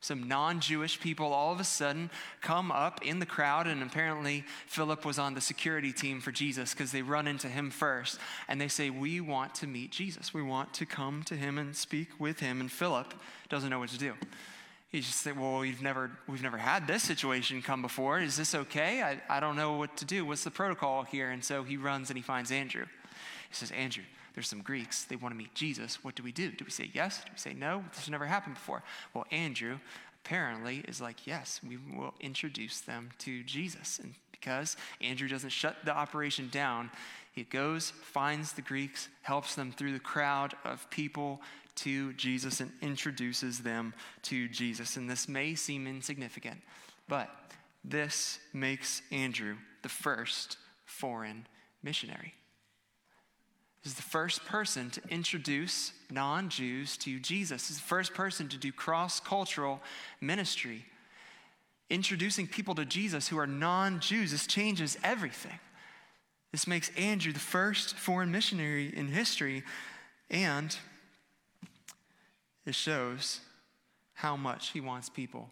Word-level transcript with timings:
Some 0.00 0.28
non 0.28 0.60
Jewish 0.60 1.00
people 1.00 1.32
all 1.32 1.52
of 1.52 1.58
a 1.58 1.64
sudden 1.64 2.10
come 2.40 2.70
up 2.70 3.04
in 3.04 3.18
the 3.18 3.26
crowd, 3.26 3.66
and 3.66 3.82
apparently 3.82 4.44
Philip 4.66 5.04
was 5.04 5.18
on 5.18 5.34
the 5.34 5.40
security 5.40 5.92
team 5.92 6.20
for 6.20 6.30
Jesus 6.30 6.72
because 6.72 6.92
they 6.92 7.02
run 7.02 7.26
into 7.26 7.48
him 7.48 7.70
first 7.70 8.20
and 8.46 8.60
they 8.60 8.68
say, 8.68 8.90
We 8.90 9.20
want 9.20 9.54
to 9.56 9.66
meet 9.66 9.90
Jesus. 9.90 10.32
We 10.32 10.42
want 10.42 10.74
to 10.74 10.86
come 10.86 11.22
to 11.24 11.34
him 11.34 11.58
and 11.58 11.74
speak 11.74 12.08
with 12.20 12.40
him. 12.40 12.60
And 12.60 12.70
Philip 12.70 13.14
doesn't 13.48 13.70
know 13.70 13.78
what 13.78 13.88
to 13.88 13.98
do. 13.98 14.14
He 14.88 15.00
just 15.00 15.20
said, 15.20 15.38
Well, 15.38 15.58
we've 15.58 15.82
never, 15.82 16.10
we've 16.28 16.42
never 16.42 16.58
had 16.58 16.86
this 16.86 17.02
situation 17.02 17.60
come 17.62 17.82
before. 17.82 18.20
Is 18.20 18.36
this 18.36 18.54
okay? 18.54 19.02
I, 19.02 19.20
I 19.28 19.40
don't 19.40 19.56
know 19.56 19.74
what 19.74 19.96
to 19.98 20.04
do. 20.04 20.24
What's 20.24 20.44
the 20.44 20.50
protocol 20.50 21.02
here? 21.02 21.30
And 21.30 21.44
so 21.44 21.62
he 21.64 21.76
runs 21.76 22.10
and 22.10 22.16
he 22.16 22.22
finds 22.22 22.50
Andrew. 22.50 22.84
He 23.48 23.54
says, 23.54 23.70
Andrew, 23.72 24.04
there's 24.34 24.48
some 24.48 24.60
Greeks. 24.60 25.04
They 25.04 25.16
want 25.16 25.32
to 25.32 25.36
meet 25.36 25.54
Jesus. 25.54 26.04
What 26.04 26.14
do 26.14 26.22
we 26.22 26.32
do? 26.32 26.50
Do 26.50 26.64
we 26.64 26.70
say 26.70 26.90
yes? 26.92 27.24
Do 27.24 27.30
we 27.32 27.38
say 27.38 27.54
no? 27.54 27.84
This 27.90 28.00
has 28.00 28.10
never 28.10 28.26
happened 28.26 28.54
before. 28.54 28.82
Well, 29.14 29.26
Andrew 29.30 29.78
apparently 30.24 30.84
is 30.88 31.00
like, 31.00 31.26
yes, 31.26 31.60
we 31.66 31.76
will 31.76 32.14
introduce 32.20 32.80
them 32.80 33.10
to 33.18 33.42
Jesus. 33.44 33.98
And 33.98 34.14
because 34.30 34.76
Andrew 35.00 35.28
doesn't 35.28 35.50
shut 35.50 35.76
the 35.84 35.96
operation 35.96 36.48
down, 36.50 36.90
he 37.32 37.44
goes, 37.44 37.90
finds 37.90 38.52
the 38.52 38.62
Greeks, 38.62 39.08
helps 39.22 39.54
them 39.54 39.72
through 39.72 39.92
the 39.92 39.98
crowd 39.98 40.54
of 40.64 40.88
people 40.90 41.40
to 41.76 42.12
Jesus, 42.14 42.60
and 42.60 42.72
introduces 42.82 43.60
them 43.60 43.94
to 44.22 44.48
Jesus. 44.48 44.96
And 44.96 45.08
this 45.08 45.28
may 45.28 45.54
seem 45.54 45.86
insignificant, 45.86 46.60
but 47.08 47.30
this 47.84 48.38
makes 48.52 49.02
Andrew 49.12 49.56
the 49.82 49.88
first 49.88 50.56
foreign 50.84 51.46
missionary 51.82 52.34
is 53.86 53.94
the 53.94 54.02
first 54.02 54.44
person 54.44 54.90
to 54.90 55.00
introduce 55.08 55.92
non 56.10 56.48
Jews 56.48 56.96
to 56.98 57.20
Jesus. 57.20 57.68
He's 57.68 57.78
the 57.78 57.84
first 57.84 58.14
person 58.14 58.48
to 58.48 58.58
do 58.58 58.72
cross 58.72 59.20
cultural 59.20 59.80
ministry, 60.20 60.84
introducing 61.88 62.48
people 62.48 62.74
to 62.74 62.84
Jesus 62.84 63.28
who 63.28 63.38
are 63.38 63.46
non 63.46 64.00
Jews. 64.00 64.32
This 64.32 64.46
changes 64.46 64.98
everything. 65.04 65.58
This 66.50 66.66
makes 66.66 66.90
Andrew 66.96 67.32
the 67.32 67.38
first 67.38 67.96
foreign 67.96 68.32
missionary 68.32 68.92
in 68.94 69.08
history, 69.08 69.62
and 70.30 70.76
it 72.66 72.74
shows 72.74 73.40
how 74.14 74.36
much 74.36 74.70
he 74.70 74.80
wants 74.80 75.08
people 75.08 75.48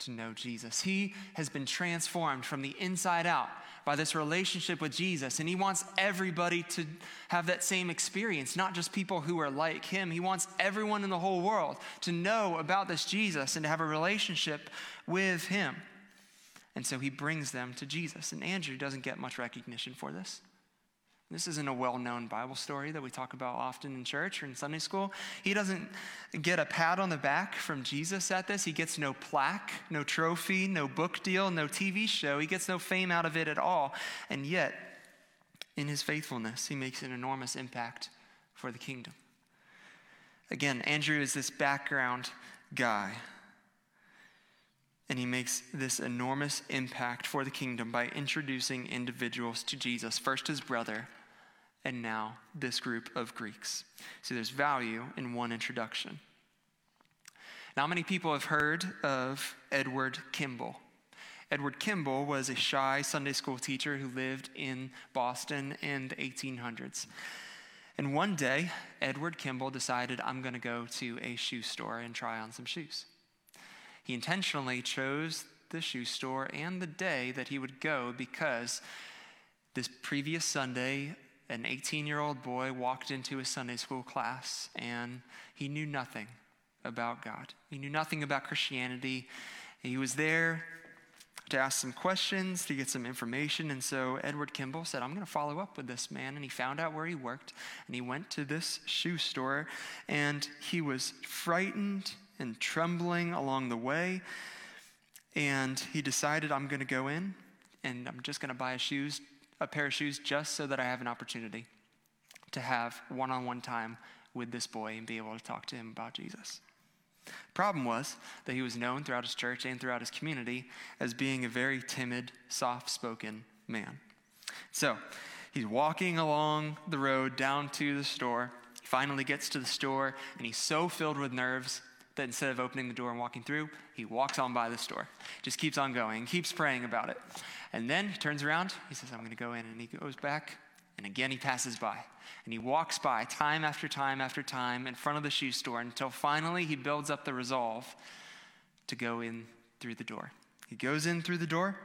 to 0.00 0.10
know 0.10 0.32
Jesus. 0.32 0.82
He 0.82 1.14
has 1.34 1.48
been 1.48 1.66
transformed 1.66 2.44
from 2.44 2.62
the 2.62 2.74
inside 2.78 3.26
out 3.26 3.48
by 3.84 3.96
this 3.96 4.14
relationship 4.14 4.80
with 4.80 4.92
Jesus. 4.92 5.40
And 5.40 5.48
he 5.48 5.54
wants 5.54 5.84
everybody 5.98 6.62
to 6.70 6.86
have 7.28 7.46
that 7.46 7.64
same 7.64 7.90
experience, 7.90 8.56
not 8.56 8.74
just 8.74 8.92
people 8.92 9.20
who 9.20 9.38
are 9.40 9.50
like 9.50 9.84
him. 9.84 10.10
He 10.10 10.20
wants 10.20 10.46
everyone 10.58 11.04
in 11.04 11.10
the 11.10 11.18
whole 11.18 11.40
world 11.40 11.76
to 12.02 12.12
know 12.12 12.56
about 12.58 12.88
this 12.88 13.04
Jesus 13.04 13.56
and 13.56 13.64
to 13.64 13.68
have 13.68 13.80
a 13.80 13.86
relationship 13.86 14.70
with 15.06 15.46
him. 15.46 15.76
And 16.76 16.86
so 16.86 16.98
he 16.98 17.10
brings 17.10 17.50
them 17.50 17.74
to 17.74 17.86
Jesus. 17.86 18.32
And 18.32 18.44
Andrew 18.44 18.76
doesn't 18.76 19.02
get 19.02 19.18
much 19.18 19.38
recognition 19.38 19.94
for 19.94 20.12
this. 20.12 20.40
This 21.30 21.46
isn't 21.46 21.68
a 21.68 21.72
well 21.72 21.96
known 21.96 22.26
Bible 22.26 22.56
story 22.56 22.90
that 22.90 23.00
we 23.00 23.08
talk 23.08 23.34
about 23.34 23.54
often 23.54 23.94
in 23.94 24.04
church 24.04 24.42
or 24.42 24.46
in 24.46 24.56
Sunday 24.56 24.80
school. 24.80 25.12
He 25.44 25.54
doesn't 25.54 25.88
get 26.42 26.58
a 26.58 26.64
pat 26.64 26.98
on 26.98 27.08
the 27.08 27.16
back 27.16 27.54
from 27.54 27.84
Jesus 27.84 28.32
at 28.32 28.48
this. 28.48 28.64
He 28.64 28.72
gets 28.72 28.98
no 28.98 29.12
plaque, 29.12 29.70
no 29.90 30.02
trophy, 30.02 30.66
no 30.66 30.88
book 30.88 31.22
deal, 31.22 31.50
no 31.52 31.68
TV 31.68 32.08
show. 32.08 32.40
He 32.40 32.48
gets 32.48 32.68
no 32.68 32.80
fame 32.80 33.12
out 33.12 33.26
of 33.26 33.36
it 33.36 33.46
at 33.46 33.58
all. 33.58 33.94
And 34.28 34.44
yet, 34.44 34.74
in 35.76 35.86
his 35.86 36.02
faithfulness, 36.02 36.66
he 36.66 36.74
makes 36.74 37.02
an 37.02 37.12
enormous 37.12 37.54
impact 37.54 38.08
for 38.54 38.72
the 38.72 38.78
kingdom. 38.78 39.14
Again, 40.50 40.80
Andrew 40.80 41.20
is 41.20 41.32
this 41.32 41.48
background 41.48 42.30
guy. 42.74 43.12
And 45.08 45.16
he 45.16 45.26
makes 45.26 45.62
this 45.72 46.00
enormous 46.00 46.62
impact 46.68 47.26
for 47.26 47.44
the 47.44 47.50
kingdom 47.50 47.92
by 47.92 48.06
introducing 48.08 48.86
individuals 48.86 49.62
to 49.64 49.76
Jesus. 49.76 50.18
First, 50.18 50.48
his 50.48 50.60
brother, 50.60 51.08
and 51.84 52.02
now 52.02 52.36
this 52.54 52.80
group 52.80 53.08
of 53.16 53.34
Greeks. 53.34 53.84
So 54.22 54.34
there's 54.34 54.50
value 54.50 55.04
in 55.16 55.34
one 55.34 55.52
introduction. 55.52 56.20
Now, 57.76 57.86
many 57.86 58.02
people 58.02 58.32
have 58.32 58.44
heard 58.44 58.84
of 59.02 59.56
Edward 59.70 60.18
Kimball. 60.32 60.76
Edward 61.50 61.80
Kimball 61.80 62.26
was 62.26 62.48
a 62.48 62.54
shy 62.54 63.02
Sunday 63.02 63.32
school 63.32 63.58
teacher 63.58 63.96
who 63.96 64.08
lived 64.08 64.50
in 64.54 64.90
Boston 65.12 65.76
in 65.82 66.08
the 66.08 66.16
1800s. 66.16 67.06
And 67.98 68.14
one 68.14 68.36
day, 68.36 68.70
Edward 69.02 69.38
Kimball 69.38 69.70
decided, 69.70 70.20
I'm 70.24 70.42
going 70.42 70.54
to 70.54 70.60
go 70.60 70.86
to 70.98 71.18
a 71.22 71.36
shoe 71.36 71.62
store 71.62 72.00
and 72.00 72.14
try 72.14 72.38
on 72.40 72.52
some 72.52 72.64
shoes. 72.64 73.06
He 74.04 74.14
intentionally 74.14 74.82
chose 74.82 75.44
the 75.70 75.80
shoe 75.80 76.04
store 76.04 76.48
and 76.52 76.80
the 76.80 76.86
day 76.86 77.32
that 77.32 77.48
he 77.48 77.58
would 77.58 77.80
go 77.80 78.14
because 78.16 78.80
this 79.74 79.88
previous 80.02 80.44
Sunday, 80.44 81.14
an 81.50 81.66
18 81.66 82.06
year 82.06 82.20
old 82.20 82.42
boy 82.42 82.72
walked 82.72 83.10
into 83.10 83.40
a 83.40 83.44
Sunday 83.44 83.76
school 83.76 84.02
class 84.02 84.70
and 84.76 85.20
he 85.54 85.68
knew 85.68 85.84
nothing 85.84 86.28
about 86.84 87.22
God. 87.22 87.52
He 87.68 87.76
knew 87.76 87.90
nothing 87.90 88.22
about 88.22 88.44
Christianity. 88.44 89.28
He 89.82 89.98
was 89.98 90.14
there 90.14 90.64
to 91.50 91.58
ask 91.58 91.80
some 91.80 91.92
questions, 91.92 92.64
to 92.66 92.74
get 92.74 92.88
some 92.88 93.04
information. 93.04 93.72
And 93.72 93.82
so 93.82 94.20
Edward 94.22 94.54
Kimball 94.54 94.84
said, 94.84 95.02
I'm 95.02 95.10
going 95.10 95.26
to 95.26 95.30
follow 95.30 95.58
up 95.58 95.76
with 95.76 95.88
this 95.88 96.10
man. 96.10 96.36
And 96.36 96.44
he 96.44 96.48
found 96.48 96.78
out 96.78 96.94
where 96.94 97.06
he 97.06 97.16
worked 97.16 97.52
and 97.86 97.94
he 97.94 98.00
went 98.00 98.30
to 98.30 98.44
this 98.44 98.78
shoe 98.86 99.18
store 99.18 99.66
and 100.08 100.48
he 100.60 100.80
was 100.80 101.12
frightened 101.26 102.12
and 102.38 102.58
trembling 102.60 103.32
along 103.32 103.68
the 103.68 103.76
way. 103.76 104.22
And 105.34 105.78
he 105.92 106.00
decided, 106.00 106.52
I'm 106.52 106.68
going 106.68 106.80
to 106.80 106.86
go 106.86 107.08
in 107.08 107.34
and 107.82 108.08
I'm 108.08 108.20
just 108.22 108.40
going 108.40 108.50
to 108.50 108.54
buy 108.54 108.76
shoes 108.76 109.20
a 109.60 109.66
pair 109.66 109.86
of 109.86 109.94
shoes 109.94 110.18
just 110.18 110.54
so 110.54 110.66
that 110.66 110.80
I 110.80 110.84
have 110.84 111.00
an 111.00 111.06
opportunity 111.06 111.66
to 112.52 112.60
have 112.60 113.00
one 113.08 113.30
on 113.30 113.44
one 113.44 113.60
time 113.60 113.98
with 114.34 114.50
this 114.50 114.66
boy 114.66 114.96
and 114.96 115.06
be 115.06 115.16
able 115.18 115.36
to 115.36 115.42
talk 115.42 115.66
to 115.66 115.76
him 115.76 115.90
about 115.90 116.14
Jesus. 116.14 116.60
Problem 117.54 117.84
was 117.84 118.16
that 118.44 118.54
he 118.54 118.62
was 118.62 118.76
known 118.76 119.04
throughout 119.04 119.24
his 119.24 119.34
church 119.34 119.64
and 119.64 119.80
throughout 119.80 120.00
his 120.00 120.10
community 120.10 120.66
as 120.98 121.14
being 121.14 121.44
a 121.44 121.48
very 121.48 121.82
timid, 121.82 122.32
soft 122.48 122.88
spoken 122.90 123.44
man. 123.68 123.98
So 124.72 124.96
he's 125.52 125.66
walking 125.66 126.18
along 126.18 126.78
the 126.88 126.98
road 126.98 127.36
down 127.36 127.68
to 127.70 127.96
the 127.96 128.04
store. 128.04 128.50
He 128.80 128.86
finally 128.86 129.24
gets 129.24 129.48
to 129.50 129.58
the 129.58 129.66
store, 129.66 130.16
and 130.38 130.46
he's 130.46 130.56
so 130.56 130.88
filled 130.88 131.18
with 131.18 131.32
nerves 131.32 131.82
that 132.20 132.24
instead 132.24 132.50
of 132.50 132.60
opening 132.60 132.86
the 132.86 132.94
door 132.94 133.10
and 133.10 133.18
walking 133.18 133.42
through, 133.42 133.70
he 133.94 134.04
walks 134.04 134.38
on 134.38 134.52
by 134.52 134.68
the 134.68 134.76
store. 134.76 135.08
Just 135.40 135.56
keeps 135.56 135.78
on 135.78 135.94
going, 135.94 136.26
keeps 136.26 136.52
praying 136.52 136.84
about 136.84 137.08
it. 137.08 137.16
And 137.72 137.88
then 137.88 138.10
he 138.10 138.18
turns 138.18 138.42
around, 138.42 138.74
he 138.90 138.94
says, 138.94 139.08
I'm 139.10 139.20
going 139.20 139.30
to 139.30 139.36
go 139.36 139.54
in. 139.54 139.60
And 139.60 139.80
he 139.80 139.86
goes 139.86 140.16
back, 140.16 140.58
and 140.98 141.06
again 141.06 141.30
he 141.30 141.38
passes 141.38 141.78
by. 141.78 141.96
And 142.44 142.52
he 142.52 142.58
walks 142.58 142.98
by 142.98 143.24
time 143.24 143.64
after 143.64 143.88
time 143.88 144.20
after 144.20 144.42
time 144.42 144.86
in 144.86 144.94
front 144.94 145.16
of 145.16 145.22
the 145.22 145.30
shoe 145.30 145.50
store 145.50 145.80
until 145.80 146.10
finally 146.10 146.66
he 146.66 146.76
builds 146.76 147.08
up 147.08 147.24
the 147.24 147.32
resolve 147.32 147.86
to 148.88 148.96
go 148.96 149.22
in 149.22 149.46
through 149.80 149.94
the 149.94 150.04
door. 150.04 150.30
He 150.68 150.76
goes 150.76 151.06
in 151.06 151.22
through 151.22 151.38
the 151.38 151.46
door. 151.46 151.76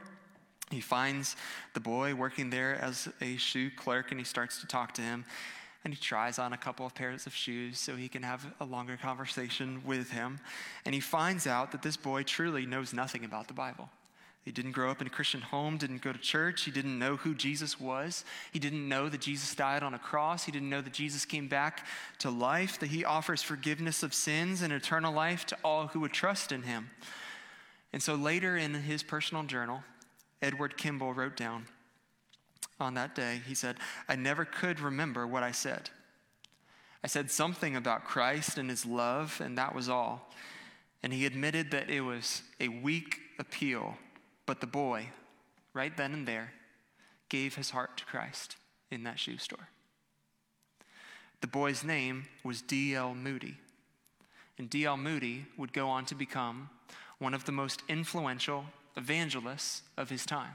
He 0.70 0.80
finds 0.80 1.34
the 1.72 1.80
boy 1.80 2.14
working 2.14 2.50
there 2.50 2.74
as 2.74 3.08
a 3.22 3.38
shoe 3.38 3.70
clerk 3.70 4.10
and 4.10 4.20
he 4.20 4.24
starts 4.24 4.60
to 4.60 4.66
talk 4.66 4.92
to 4.94 5.02
him. 5.02 5.24
And 5.86 5.94
he 5.94 6.00
tries 6.00 6.40
on 6.40 6.52
a 6.52 6.56
couple 6.56 6.84
of 6.84 6.96
pairs 6.96 7.28
of 7.28 7.32
shoes 7.32 7.78
so 7.78 7.94
he 7.94 8.08
can 8.08 8.24
have 8.24 8.44
a 8.58 8.64
longer 8.64 8.98
conversation 9.00 9.80
with 9.86 10.10
him. 10.10 10.40
And 10.84 10.92
he 10.92 11.00
finds 11.00 11.46
out 11.46 11.70
that 11.70 11.82
this 11.82 11.96
boy 11.96 12.24
truly 12.24 12.66
knows 12.66 12.92
nothing 12.92 13.24
about 13.24 13.46
the 13.46 13.54
Bible. 13.54 13.88
He 14.42 14.50
didn't 14.50 14.72
grow 14.72 14.90
up 14.90 15.00
in 15.00 15.06
a 15.06 15.10
Christian 15.10 15.42
home, 15.42 15.76
didn't 15.76 16.02
go 16.02 16.12
to 16.12 16.18
church. 16.18 16.64
He 16.64 16.72
didn't 16.72 16.98
know 16.98 17.14
who 17.14 17.36
Jesus 17.36 17.78
was. 17.78 18.24
He 18.50 18.58
didn't 18.58 18.88
know 18.88 19.08
that 19.08 19.20
Jesus 19.20 19.54
died 19.54 19.84
on 19.84 19.94
a 19.94 19.98
cross. 20.00 20.42
He 20.42 20.50
didn't 20.50 20.70
know 20.70 20.80
that 20.80 20.92
Jesus 20.92 21.24
came 21.24 21.46
back 21.46 21.86
to 22.18 22.30
life, 22.30 22.80
that 22.80 22.90
he 22.90 23.04
offers 23.04 23.40
forgiveness 23.40 24.02
of 24.02 24.12
sins 24.12 24.62
and 24.62 24.72
eternal 24.72 25.12
life 25.12 25.46
to 25.46 25.56
all 25.62 25.86
who 25.86 26.00
would 26.00 26.12
trust 26.12 26.50
in 26.50 26.62
him. 26.62 26.90
And 27.92 28.02
so 28.02 28.16
later 28.16 28.56
in 28.56 28.74
his 28.74 29.04
personal 29.04 29.44
journal, 29.44 29.84
Edward 30.42 30.76
Kimball 30.76 31.14
wrote 31.14 31.36
down 31.36 31.66
on 32.78 32.94
that 32.94 33.14
day, 33.14 33.40
he 33.46 33.54
said, 33.54 33.76
I 34.08 34.16
never 34.16 34.44
could 34.44 34.80
remember 34.80 35.26
what 35.26 35.42
I 35.42 35.50
said. 35.50 35.90
I 37.02 37.06
said 37.06 37.30
something 37.30 37.76
about 37.76 38.04
Christ 38.04 38.58
and 38.58 38.68
his 38.68 38.84
love, 38.84 39.40
and 39.42 39.56
that 39.56 39.74
was 39.74 39.88
all. 39.88 40.30
And 41.02 41.12
he 41.12 41.24
admitted 41.24 41.70
that 41.70 41.88
it 41.88 42.00
was 42.00 42.42
a 42.60 42.68
weak 42.68 43.20
appeal 43.38 43.96
but 44.46 44.60
the 44.60 44.66
boy, 44.66 45.08
right 45.74 45.94
then 45.94 46.14
and 46.14 46.26
there, 46.26 46.52
gave 47.28 47.56
his 47.56 47.70
heart 47.70 47.96
to 47.98 48.04
Christ 48.04 48.56
in 48.90 49.02
that 49.02 49.18
shoe 49.18 49.36
store. 49.36 49.68
The 51.40 51.48
boy's 51.48 51.84
name 51.84 52.26
was 52.44 52.62
D.L. 52.62 53.14
Moody. 53.14 53.58
And 54.56 54.70
D.L. 54.70 54.96
Moody 54.96 55.46
would 55.58 55.72
go 55.72 55.88
on 55.88 56.06
to 56.06 56.14
become 56.14 56.70
one 57.18 57.34
of 57.34 57.44
the 57.44 57.52
most 57.52 57.82
influential 57.88 58.64
evangelists 58.96 59.82
of 59.96 60.08
his 60.08 60.24
time. 60.24 60.52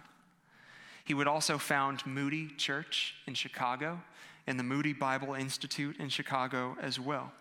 He 1.03 1.13
would 1.13 1.27
also 1.27 1.57
found 1.57 2.05
Moody 2.05 2.47
Church 2.57 3.15
in 3.27 3.33
Chicago 3.33 4.01
and 4.47 4.59
the 4.59 4.63
Moody 4.63 4.93
Bible 4.93 5.33
Institute 5.33 5.97
in 5.99 6.09
Chicago 6.09 6.75
as 6.81 6.99
well. 6.99 7.31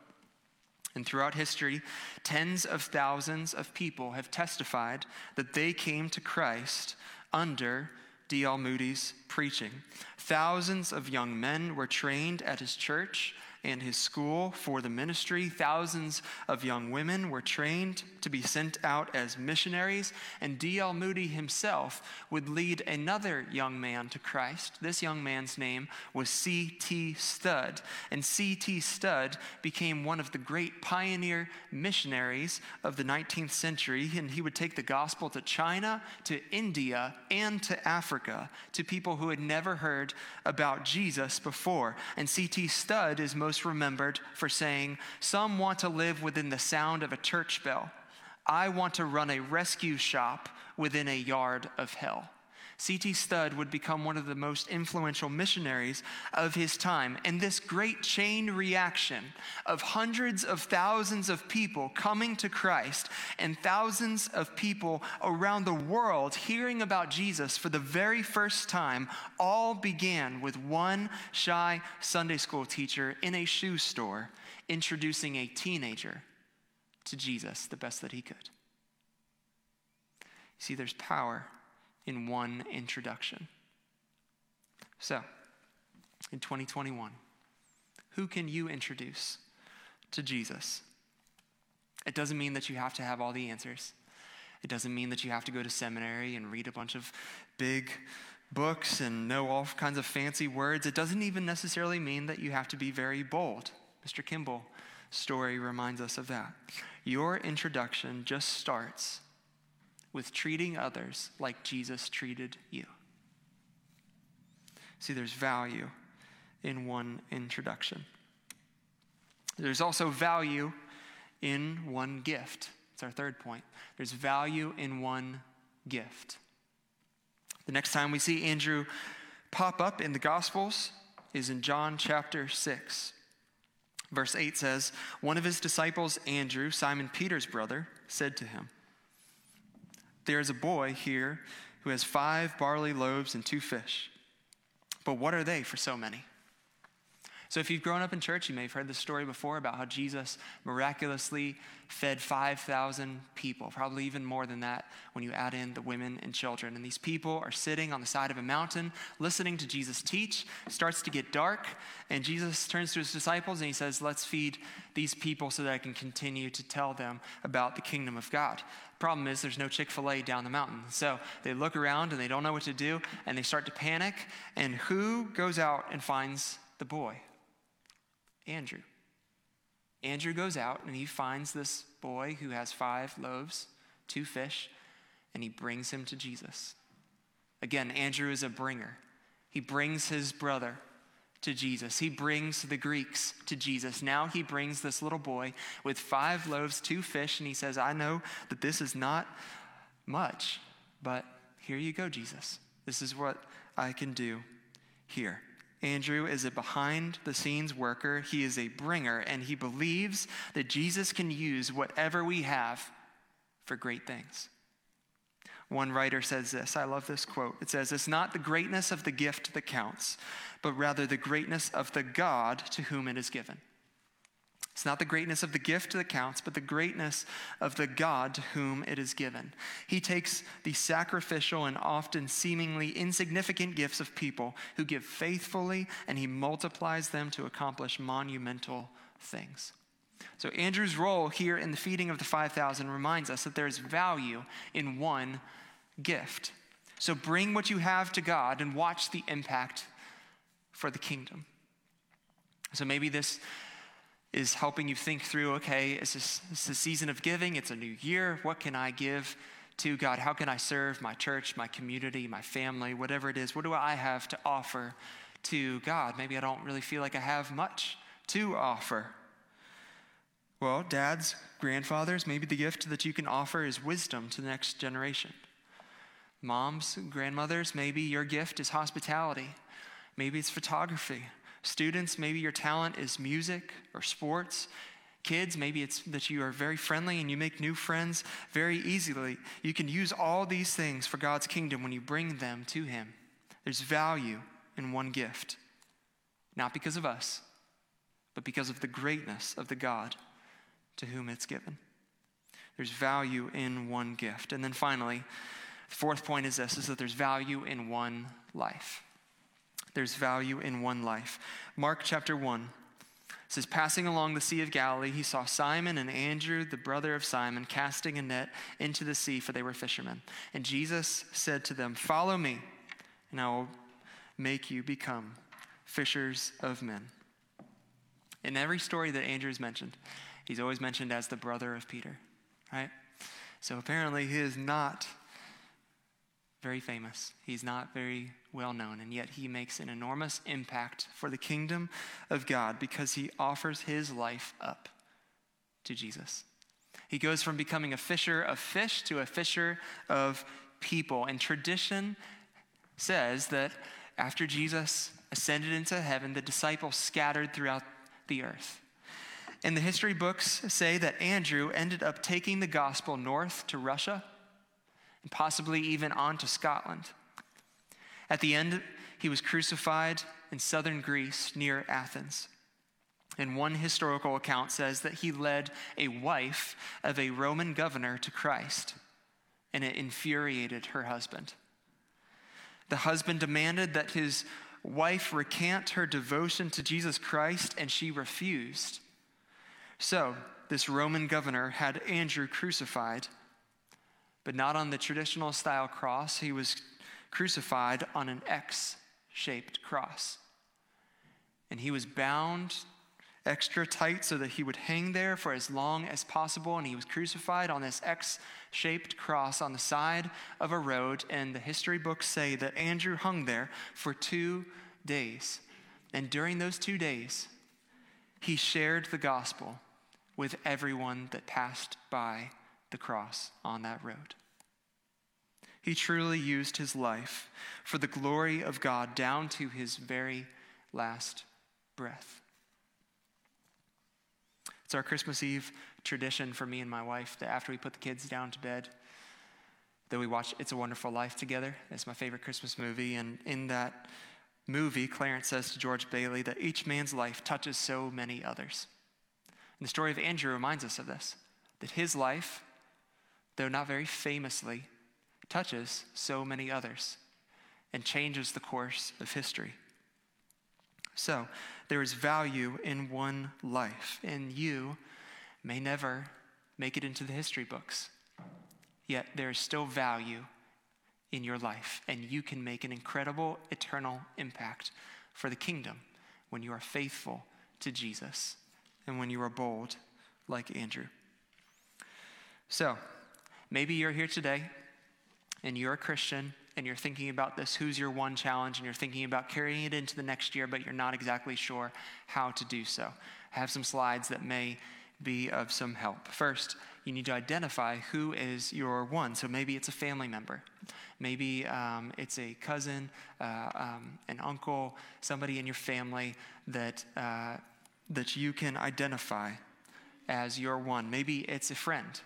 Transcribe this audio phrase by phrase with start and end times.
[0.95, 1.83] And throughout history,
[2.25, 6.97] tens of thousands of people have testified that they came to Christ
[7.33, 7.91] under
[8.29, 8.59] D.L.
[8.59, 9.71] Moody's preaching.
[10.19, 15.49] Thousands of young men were trained at his church and his school for the ministry.
[15.49, 20.95] Thousands of young women were trained to be sent out as missionaries, and D.L.
[20.95, 24.75] Moody himself would lead another young man to Christ.
[24.81, 27.15] This young man's name was C.T.
[27.15, 28.81] Studd, and C.T.
[28.81, 34.55] Studd became one of the great pioneer missionaries of the 19th century, and he would
[34.55, 39.77] take the gospel to China, to India, and to Africa, to people who had never
[39.77, 41.97] heard about Jesus before.
[42.17, 42.69] And C.T.
[42.69, 47.13] Studd is most most remembered for saying, Some want to live within the sound of
[47.13, 47.91] a church bell.
[48.47, 52.31] I want to run a rescue shop within a yard of hell.
[52.81, 53.13] C.T.
[53.13, 57.19] Studd would become one of the most influential missionaries of his time.
[57.27, 59.23] And this great chain reaction
[59.67, 65.75] of hundreds of thousands of people coming to Christ and thousands of people around the
[65.75, 72.39] world hearing about Jesus for the very first time all began with one shy Sunday
[72.39, 74.31] school teacher in a shoe store
[74.71, 76.23] introducing a teenager
[77.05, 78.49] to Jesus the best that he could.
[80.59, 81.45] See, there's power
[82.11, 83.47] in one introduction.
[84.99, 85.21] So,
[86.33, 87.13] in 2021,
[88.11, 89.39] who can you introduce
[90.11, 90.83] to Jesus?
[92.05, 93.93] It doesn't mean that you have to have all the answers.
[94.63, 97.13] It doesn't mean that you have to go to seminary and read a bunch of
[97.57, 97.91] big
[98.53, 100.85] books and know all kinds of fancy words.
[100.85, 103.71] It doesn't even necessarily mean that you have to be very bold.
[104.05, 104.27] Mr.
[104.27, 104.65] Kimball
[105.11, 106.53] story reminds us of that.
[107.05, 109.21] Your introduction just starts
[110.13, 112.85] with treating others like Jesus treated you.
[114.99, 115.89] See, there's value
[116.63, 118.05] in one introduction.
[119.59, 120.73] There's also value
[121.43, 122.71] in one gift.
[122.95, 123.65] It's our third point.
[123.97, 125.41] There's value in one
[125.89, 126.39] gift.
[127.67, 128.85] The next time we see Andrew
[129.51, 130.93] pop up in the Gospels
[131.33, 133.13] is in John chapter 6.
[134.13, 138.69] Verse 8 says, One of his disciples, Andrew, Simon Peter's brother, said to him,
[140.25, 141.41] there is a boy here
[141.83, 144.11] who has five barley loaves and two fish.
[145.05, 146.25] But what are they for so many?
[147.51, 149.75] So, if you've grown up in church, you may have heard this story before about
[149.75, 151.57] how Jesus miraculously
[151.89, 154.85] fed 5,000 people, probably even more than that
[155.15, 156.77] when you add in the women and children.
[156.77, 160.47] And these people are sitting on the side of a mountain listening to Jesus teach.
[160.65, 161.67] It starts to get dark,
[162.09, 164.59] and Jesus turns to his disciples and he says, Let's feed
[164.95, 168.63] these people so that I can continue to tell them about the kingdom of God.
[169.01, 170.83] Problem is, there's no Chick fil A down the mountain.
[170.91, 173.73] So they look around and they don't know what to do, and they start to
[173.73, 174.15] panic.
[174.55, 177.17] And who goes out and finds the boy?
[178.47, 178.81] Andrew.
[180.03, 183.67] Andrew goes out and he finds this boy who has five loaves,
[184.09, 184.71] two fish,
[185.35, 186.75] and he brings him to Jesus.
[187.63, 188.97] Again, Andrew is a bringer.
[189.51, 190.79] He brings his brother
[191.43, 191.99] to Jesus.
[191.99, 194.03] He brings the Greeks to Jesus.
[194.03, 197.93] Now he brings this little boy with five loaves, two fish, and he says, I
[197.93, 199.27] know that this is not
[200.07, 200.61] much,
[201.03, 201.25] but
[201.59, 202.59] here you go, Jesus.
[202.87, 203.37] This is what
[203.77, 204.41] I can do
[205.07, 205.41] here.
[205.83, 208.21] Andrew is a behind the scenes worker.
[208.21, 212.91] He is a bringer, and he believes that Jesus can use whatever we have
[213.65, 214.51] for great things.
[215.69, 217.57] One writer says this I love this quote.
[217.63, 220.19] It says, It's not the greatness of the gift that counts,
[220.63, 223.59] but rather the greatness of the God to whom it is given.
[224.73, 227.27] It's not the greatness of the gift that counts, but the greatness
[227.61, 229.53] of the God to whom it is given.
[229.87, 236.19] He takes the sacrificial and often seemingly insignificant gifts of people who give faithfully and
[236.19, 239.73] he multiplies them to accomplish monumental things.
[240.39, 243.79] So, Andrew's role here in the feeding of the 5,000 reminds us that there is
[243.79, 245.41] value in one
[246.03, 246.53] gift.
[246.99, 249.85] So, bring what you have to God and watch the impact
[250.73, 251.45] for the kingdom.
[252.73, 253.41] So, maybe this
[254.33, 257.77] is helping you think through okay, it's, this, it's a season of giving, it's a
[257.77, 258.39] new year.
[258.43, 259.37] What can I give
[259.79, 260.19] to God?
[260.19, 263.55] How can I serve my church, my community, my family, whatever it is?
[263.55, 264.95] What do I have to offer
[265.45, 266.15] to God?
[266.17, 267.97] Maybe I don't really feel like I have much
[268.29, 269.07] to offer.
[270.61, 274.75] Well, dads, grandfathers, maybe the gift that you can offer is wisdom to the next
[274.79, 275.33] generation.
[276.43, 279.49] Moms, grandmothers, maybe your gift is hospitality.
[280.17, 281.25] Maybe it's photography.
[281.63, 284.69] Students, maybe your talent is music or sports.
[285.23, 289.37] Kids, maybe it's that you are very friendly and you make new friends very easily.
[289.63, 293.13] You can use all these things for God's kingdom when you bring them to Him.
[293.65, 294.41] There's value
[294.79, 295.57] in one gift,
[296.57, 297.43] not because of us,
[298.35, 300.17] but because of the greatness of the God
[300.97, 301.77] to whom it's given.
[302.77, 304.55] There's value in one gift.
[304.55, 305.23] And then finally,
[305.91, 309.03] the fourth point is this is that there's value in one life.
[309.95, 311.39] There's value in one life.
[311.77, 312.69] Mark chapter 1
[313.49, 317.25] says, Passing along the Sea of Galilee, he saw Simon and Andrew, the brother of
[317.25, 320.23] Simon, casting a net into the sea, for they were fishermen.
[320.55, 322.61] And Jesus said to them, Follow me,
[323.31, 323.69] and I will
[324.39, 325.35] make you become
[325.85, 327.09] fishers of men.
[328.45, 329.97] In every story that Andrew is mentioned,
[330.45, 332.19] he's always mentioned as the brother of Peter,
[332.73, 332.91] right?
[333.61, 335.07] So apparently he is not
[336.63, 337.33] very famous.
[337.45, 341.89] He's not very well known, and yet he makes an enormous impact for the kingdom
[342.29, 344.89] of God because he offers his life up
[345.85, 346.45] to Jesus.
[347.09, 350.45] He goes from becoming a fisher of fish to a fisher of
[350.81, 351.25] people.
[351.25, 352.17] And tradition
[352.97, 353.73] says that
[354.19, 357.83] after Jesus ascended into heaven, the disciples scattered throughout
[358.29, 358.81] the earth.
[359.65, 364.23] And the history books say that Andrew ended up taking the gospel north to Russia
[365.23, 367.11] and possibly even on to Scotland.
[368.29, 368.83] At the end,
[369.19, 372.49] he was crucified in southern Greece near Athens.
[373.39, 378.31] And one historical account says that he led a wife of a Roman governor to
[378.31, 378.95] Christ,
[379.73, 381.55] and it infuriated her husband.
[382.89, 384.45] The husband demanded that his
[384.83, 389.01] wife recant her devotion to Jesus Christ, and she refused.
[389.99, 390.35] So,
[390.69, 393.29] this Roman governor had Andrew crucified
[394.45, 396.39] but not on the traditional style cross.
[396.39, 396.77] He was
[397.31, 398.97] crucified on an X
[399.33, 400.39] shaped cross.
[401.71, 402.75] And he was bound
[403.47, 406.77] extra tight so that he would hang there for as long as possible.
[406.77, 408.39] And he was crucified on this X
[408.71, 411.25] shaped cross on the side of a road.
[411.31, 414.65] And the history books say that Andrew hung there for two
[415.07, 415.61] days.
[416.13, 417.49] And during those two days,
[418.41, 419.79] he shared the gospel
[420.37, 422.51] with everyone that passed by
[422.91, 424.35] the cross on that road.
[425.83, 427.51] He truly used his life
[427.85, 430.47] for the glory of God down to his very
[430.93, 431.45] last
[431.97, 432.43] breath.
[434.85, 435.73] It's our Christmas Eve
[436.05, 438.89] tradition for me and my wife that after we put the kids down to bed,
[440.11, 441.77] that we watch It's a Wonderful Life together.
[441.91, 443.15] It's my favorite Christmas movie.
[443.15, 444.07] And in that
[444.67, 448.87] movie, Clarence says to George Bailey that each man's life touches so many others.
[449.79, 451.37] And the story of Andrew reminds us of this
[451.79, 452.63] that his life
[453.61, 454.85] though not very famously,
[455.51, 457.19] touches so many others
[457.93, 459.75] and changes the course of history.
[461.15, 461.47] So,
[461.89, 464.97] there is value in one life, and you
[465.63, 466.25] may never
[466.79, 468.09] make it into the history books.
[469.07, 470.47] Yet, there is still value
[471.31, 474.91] in your life, and you can make an incredible eternal impact
[475.35, 476.01] for the kingdom
[476.49, 477.45] when you are faithful
[477.81, 478.57] to Jesus
[479.07, 479.97] and when you are bold
[480.49, 481.09] like Andrew.
[482.71, 482.97] So,
[483.71, 484.65] Maybe you're here today
[485.63, 488.95] and you're a Christian and you're thinking about this who's your one challenge and you're
[488.95, 491.93] thinking about carrying it into the next year, but you're not exactly sure
[492.27, 493.05] how to do so.
[493.55, 494.79] I have some slides that may
[495.23, 496.27] be of some help.
[496.29, 499.35] First, you need to identify who is your one.
[499.37, 500.63] So maybe it's a family member,
[501.21, 506.35] maybe um, it's a cousin, uh, um, an uncle, somebody in your family
[506.67, 507.57] that, uh,
[508.09, 509.53] that you can identify
[510.29, 511.09] as your one.
[511.09, 512.21] Maybe it's a friend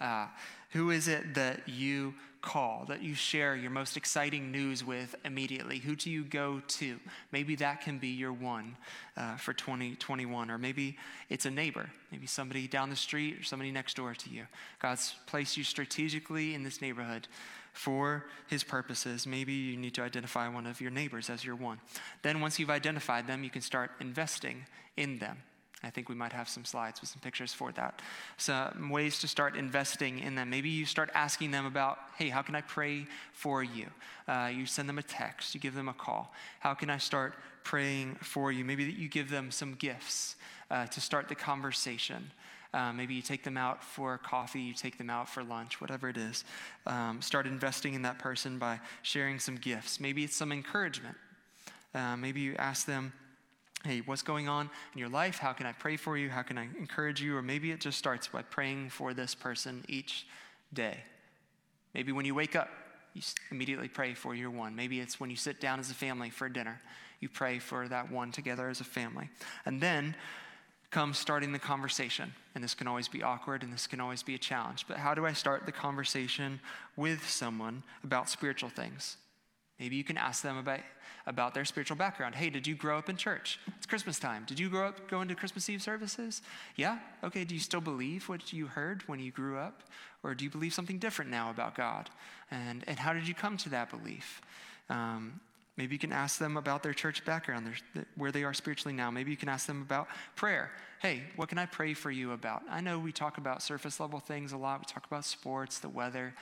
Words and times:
uh, 0.00 0.26
who 0.70 0.90
is 0.90 1.08
it 1.08 1.34
that 1.34 1.68
you 1.68 2.14
call, 2.40 2.84
that 2.88 3.02
you 3.02 3.14
share 3.14 3.54
your 3.54 3.70
most 3.70 3.96
exciting 3.96 4.50
news 4.50 4.84
with 4.84 5.14
immediately? 5.24 5.78
Who 5.78 5.94
do 5.94 6.10
you 6.10 6.24
go 6.24 6.60
to? 6.66 6.98
Maybe 7.30 7.54
that 7.56 7.80
can 7.80 7.98
be 7.98 8.08
your 8.08 8.32
one 8.32 8.76
uh, 9.16 9.36
for 9.36 9.52
2021, 9.52 10.50
or 10.50 10.58
maybe 10.58 10.96
it's 11.30 11.46
a 11.46 11.50
neighbor, 11.50 11.88
maybe 12.10 12.26
somebody 12.26 12.66
down 12.66 12.90
the 12.90 12.96
street 12.96 13.38
or 13.38 13.42
somebody 13.44 13.70
next 13.70 13.96
door 13.96 14.14
to 14.14 14.30
you. 14.30 14.46
God's 14.80 15.14
placed 15.26 15.56
you 15.56 15.64
strategically 15.64 16.54
in 16.54 16.64
this 16.64 16.80
neighborhood 16.80 17.28
for 17.72 18.26
his 18.48 18.64
purposes. 18.64 19.26
Maybe 19.26 19.52
you 19.52 19.76
need 19.76 19.94
to 19.94 20.02
identify 20.02 20.48
one 20.48 20.66
of 20.66 20.80
your 20.80 20.90
neighbors 20.90 21.30
as 21.30 21.44
your 21.44 21.56
one. 21.56 21.80
Then, 22.22 22.40
once 22.40 22.58
you've 22.58 22.70
identified 22.70 23.26
them, 23.26 23.44
you 23.44 23.50
can 23.50 23.62
start 23.62 23.92
investing 24.00 24.66
in 24.96 25.18
them. 25.18 25.38
I 25.84 25.90
think 25.90 26.08
we 26.08 26.14
might 26.14 26.32
have 26.32 26.48
some 26.48 26.64
slides 26.64 27.00
with 27.00 27.10
some 27.10 27.20
pictures 27.20 27.52
for 27.52 27.72
that. 27.72 28.00
Some 28.36 28.90
ways 28.90 29.18
to 29.20 29.28
start 29.28 29.56
investing 29.56 30.20
in 30.20 30.34
them. 30.34 30.50
Maybe 30.50 30.68
you 30.68 30.86
start 30.86 31.10
asking 31.14 31.50
them 31.50 31.66
about, 31.66 31.98
hey, 32.16 32.28
how 32.28 32.42
can 32.42 32.54
I 32.54 32.60
pray 32.60 33.06
for 33.32 33.62
you? 33.62 33.86
Uh, 34.28 34.50
you 34.54 34.66
send 34.66 34.88
them 34.88 34.98
a 34.98 35.02
text, 35.02 35.54
you 35.54 35.60
give 35.60 35.74
them 35.74 35.88
a 35.88 35.94
call. 35.94 36.32
How 36.60 36.74
can 36.74 36.88
I 36.88 36.98
start 36.98 37.34
praying 37.64 38.16
for 38.20 38.52
you? 38.52 38.64
Maybe 38.64 38.84
that 38.84 38.96
you 38.96 39.08
give 39.08 39.28
them 39.28 39.50
some 39.50 39.74
gifts 39.74 40.36
uh, 40.70 40.86
to 40.86 41.00
start 41.00 41.28
the 41.28 41.34
conversation. 41.34 42.30
Uh, 42.74 42.92
maybe 42.92 43.12
you 43.12 43.20
take 43.20 43.42
them 43.42 43.58
out 43.58 43.84
for 43.84 44.16
coffee, 44.18 44.60
you 44.60 44.72
take 44.72 44.96
them 44.96 45.10
out 45.10 45.28
for 45.28 45.44
lunch, 45.44 45.80
whatever 45.80 46.08
it 46.08 46.16
is. 46.16 46.44
Um, 46.86 47.20
start 47.20 47.46
investing 47.46 47.94
in 47.94 48.02
that 48.02 48.18
person 48.18 48.58
by 48.58 48.80
sharing 49.02 49.38
some 49.38 49.56
gifts. 49.56 50.00
Maybe 50.00 50.24
it's 50.24 50.36
some 50.36 50.52
encouragement. 50.52 51.16
Uh, 51.94 52.16
maybe 52.16 52.40
you 52.40 52.54
ask 52.56 52.86
them, 52.86 53.12
hey, 53.84 54.02
what's 54.04 54.22
going 54.22 54.48
on 54.48 54.70
in 54.92 54.98
your 54.98 55.08
life? 55.08 55.38
How 55.38 55.52
can 55.52 55.66
I 55.66 55.72
pray 55.72 55.96
for 55.96 56.16
you? 56.16 56.30
How 56.30 56.42
can 56.42 56.58
I 56.58 56.68
encourage 56.78 57.20
you? 57.20 57.36
Or 57.36 57.42
maybe 57.42 57.70
it 57.70 57.80
just 57.80 57.98
starts 57.98 58.28
by 58.28 58.42
praying 58.42 58.90
for 58.90 59.12
this 59.14 59.34
person 59.34 59.84
each 59.88 60.26
day. 60.72 60.98
Maybe 61.94 62.12
when 62.12 62.24
you 62.24 62.34
wake 62.34 62.56
up, 62.56 62.68
you 63.14 63.22
immediately 63.50 63.88
pray 63.88 64.14
for 64.14 64.34
your 64.34 64.50
one. 64.50 64.74
Maybe 64.74 65.00
it's 65.00 65.20
when 65.20 65.30
you 65.30 65.36
sit 65.36 65.60
down 65.60 65.80
as 65.80 65.90
a 65.90 65.94
family 65.94 66.30
for 66.30 66.48
dinner, 66.48 66.80
you 67.20 67.28
pray 67.28 67.58
for 67.58 67.88
that 67.88 68.10
one 68.10 68.32
together 68.32 68.68
as 68.68 68.80
a 68.80 68.84
family. 68.84 69.28
And 69.66 69.80
then 69.80 70.16
comes 70.92 71.18
starting 71.18 71.52
the 71.52 71.58
conversation. 71.58 72.32
And 72.54 72.62
this 72.62 72.74
can 72.74 72.86
always 72.86 73.08
be 73.08 73.22
awkward 73.22 73.62
and 73.62 73.72
this 73.72 73.86
can 73.86 73.98
always 73.98 74.22
be 74.22 74.34
a 74.34 74.38
challenge. 74.38 74.86
But 74.86 74.98
how 74.98 75.14
do 75.14 75.26
I 75.26 75.32
start 75.32 75.66
the 75.66 75.72
conversation 75.72 76.60
with 76.96 77.28
someone 77.28 77.82
about 78.04 78.28
spiritual 78.28 78.68
things? 78.68 79.16
Maybe 79.82 79.96
you 79.96 80.04
can 80.04 80.16
ask 80.16 80.44
them 80.44 80.58
about, 80.58 80.78
about 81.26 81.54
their 81.54 81.64
spiritual 81.64 81.96
background. 81.96 82.36
Hey, 82.36 82.50
did 82.50 82.68
you 82.68 82.76
grow 82.76 82.98
up 82.98 83.08
in 83.08 83.16
church? 83.16 83.58
It's 83.78 83.84
Christmas 83.84 84.16
time. 84.16 84.44
Did 84.46 84.60
you 84.60 84.68
grow 84.68 84.86
up 84.86 85.08
going 85.10 85.26
to 85.26 85.34
Christmas 85.34 85.68
Eve 85.68 85.82
services? 85.82 86.40
Yeah? 86.76 87.00
Okay, 87.24 87.42
do 87.42 87.52
you 87.52 87.60
still 87.60 87.80
believe 87.80 88.28
what 88.28 88.52
you 88.52 88.68
heard 88.68 89.02
when 89.08 89.18
you 89.18 89.32
grew 89.32 89.58
up? 89.58 89.82
Or 90.22 90.36
do 90.36 90.44
you 90.44 90.50
believe 90.50 90.72
something 90.72 90.98
different 90.98 91.32
now 91.32 91.50
about 91.50 91.74
God? 91.74 92.10
And, 92.52 92.84
and 92.86 92.96
how 92.96 93.12
did 93.12 93.26
you 93.26 93.34
come 93.34 93.56
to 93.56 93.70
that 93.70 93.90
belief? 93.90 94.40
Um, 94.88 95.40
Maybe 95.78 95.94
you 95.94 95.98
can 95.98 96.12
ask 96.12 96.38
them 96.38 96.58
about 96.58 96.82
their 96.82 96.92
church 96.92 97.24
background, 97.24 97.66
where 98.14 98.30
they 98.30 98.44
are 98.44 98.52
spiritually 98.52 98.94
now. 98.94 99.10
Maybe 99.10 99.30
you 99.30 99.38
can 99.38 99.48
ask 99.48 99.66
them 99.66 99.80
about 99.80 100.06
prayer. 100.36 100.70
Hey, 101.00 101.22
what 101.34 101.48
can 101.48 101.56
I 101.56 101.64
pray 101.64 101.94
for 101.94 102.10
you 102.10 102.32
about? 102.32 102.62
I 102.70 102.82
know 102.82 102.98
we 102.98 103.10
talk 103.10 103.38
about 103.38 103.62
surface 103.62 103.98
level 103.98 104.20
things 104.20 104.52
a 104.52 104.58
lot. 104.58 104.80
We 104.80 104.84
talk 104.84 105.06
about 105.06 105.24
sports, 105.24 105.78
the 105.78 105.88
weather, 105.88 106.34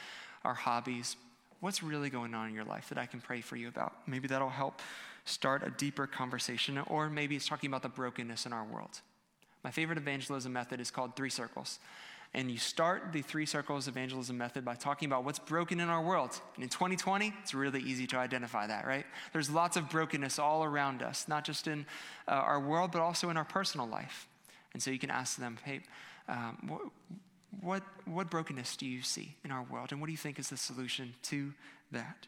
our 0.44 0.54
hobbies. 0.54 1.14
What's 1.60 1.82
really 1.82 2.10
going 2.10 2.34
on 2.34 2.48
in 2.48 2.54
your 2.54 2.64
life 2.64 2.88
that 2.88 2.98
I 2.98 3.06
can 3.06 3.20
pray 3.20 3.40
for 3.40 3.56
you 3.56 3.68
about? 3.68 3.92
Maybe 4.06 4.26
that'll 4.28 4.48
help 4.48 4.80
start 5.26 5.62
a 5.62 5.70
deeper 5.70 6.06
conversation, 6.06 6.78
or 6.86 7.10
maybe 7.10 7.36
it's 7.36 7.46
talking 7.46 7.68
about 7.68 7.82
the 7.82 7.88
brokenness 7.88 8.46
in 8.46 8.52
our 8.52 8.64
world. 8.64 9.00
My 9.62 9.70
favorite 9.70 9.98
evangelism 9.98 10.52
method 10.52 10.80
is 10.80 10.90
called 10.90 11.16
three 11.16 11.28
circles. 11.28 11.78
And 12.32 12.50
you 12.50 12.58
start 12.58 13.12
the 13.12 13.22
three 13.22 13.44
circles 13.44 13.88
evangelism 13.88 14.38
method 14.38 14.64
by 14.64 14.76
talking 14.76 15.06
about 15.06 15.24
what's 15.24 15.40
broken 15.40 15.80
in 15.80 15.88
our 15.88 16.00
world. 16.00 16.40
And 16.54 16.62
in 16.62 16.70
2020, 16.70 17.34
it's 17.42 17.54
really 17.54 17.82
easy 17.82 18.06
to 18.06 18.18
identify 18.18 18.68
that, 18.68 18.86
right? 18.86 19.04
There's 19.32 19.50
lots 19.50 19.76
of 19.76 19.90
brokenness 19.90 20.38
all 20.38 20.62
around 20.62 21.02
us, 21.02 21.26
not 21.26 21.44
just 21.44 21.66
in 21.66 21.86
uh, 22.28 22.32
our 22.32 22.60
world, 22.60 22.92
but 22.92 23.02
also 23.02 23.30
in 23.30 23.36
our 23.36 23.44
personal 23.44 23.86
life. 23.86 24.28
And 24.72 24.82
so 24.82 24.92
you 24.92 24.98
can 24.98 25.10
ask 25.10 25.38
them, 25.38 25.58
hey, 25.64 25.80
um, 26.28 26.90
what, 27.60 27.82
what 28.04 28.30
brokenness 28.30 28.76
do 28.76 28.86
you 28.86 29.02
see 29.02 29.36
in 29.44 29.50
our 29.50 29.62
world? 29.64 29.92
And 29.92 30.00
what 30.00 30.06
do 30.06 30.12
you 30.12 30.18
think 30.18 30.38
is 30.38 30.48
the 30.48 30.56
solution 30.56 31.14
to 31.24 31.52
that? 31.92 32.26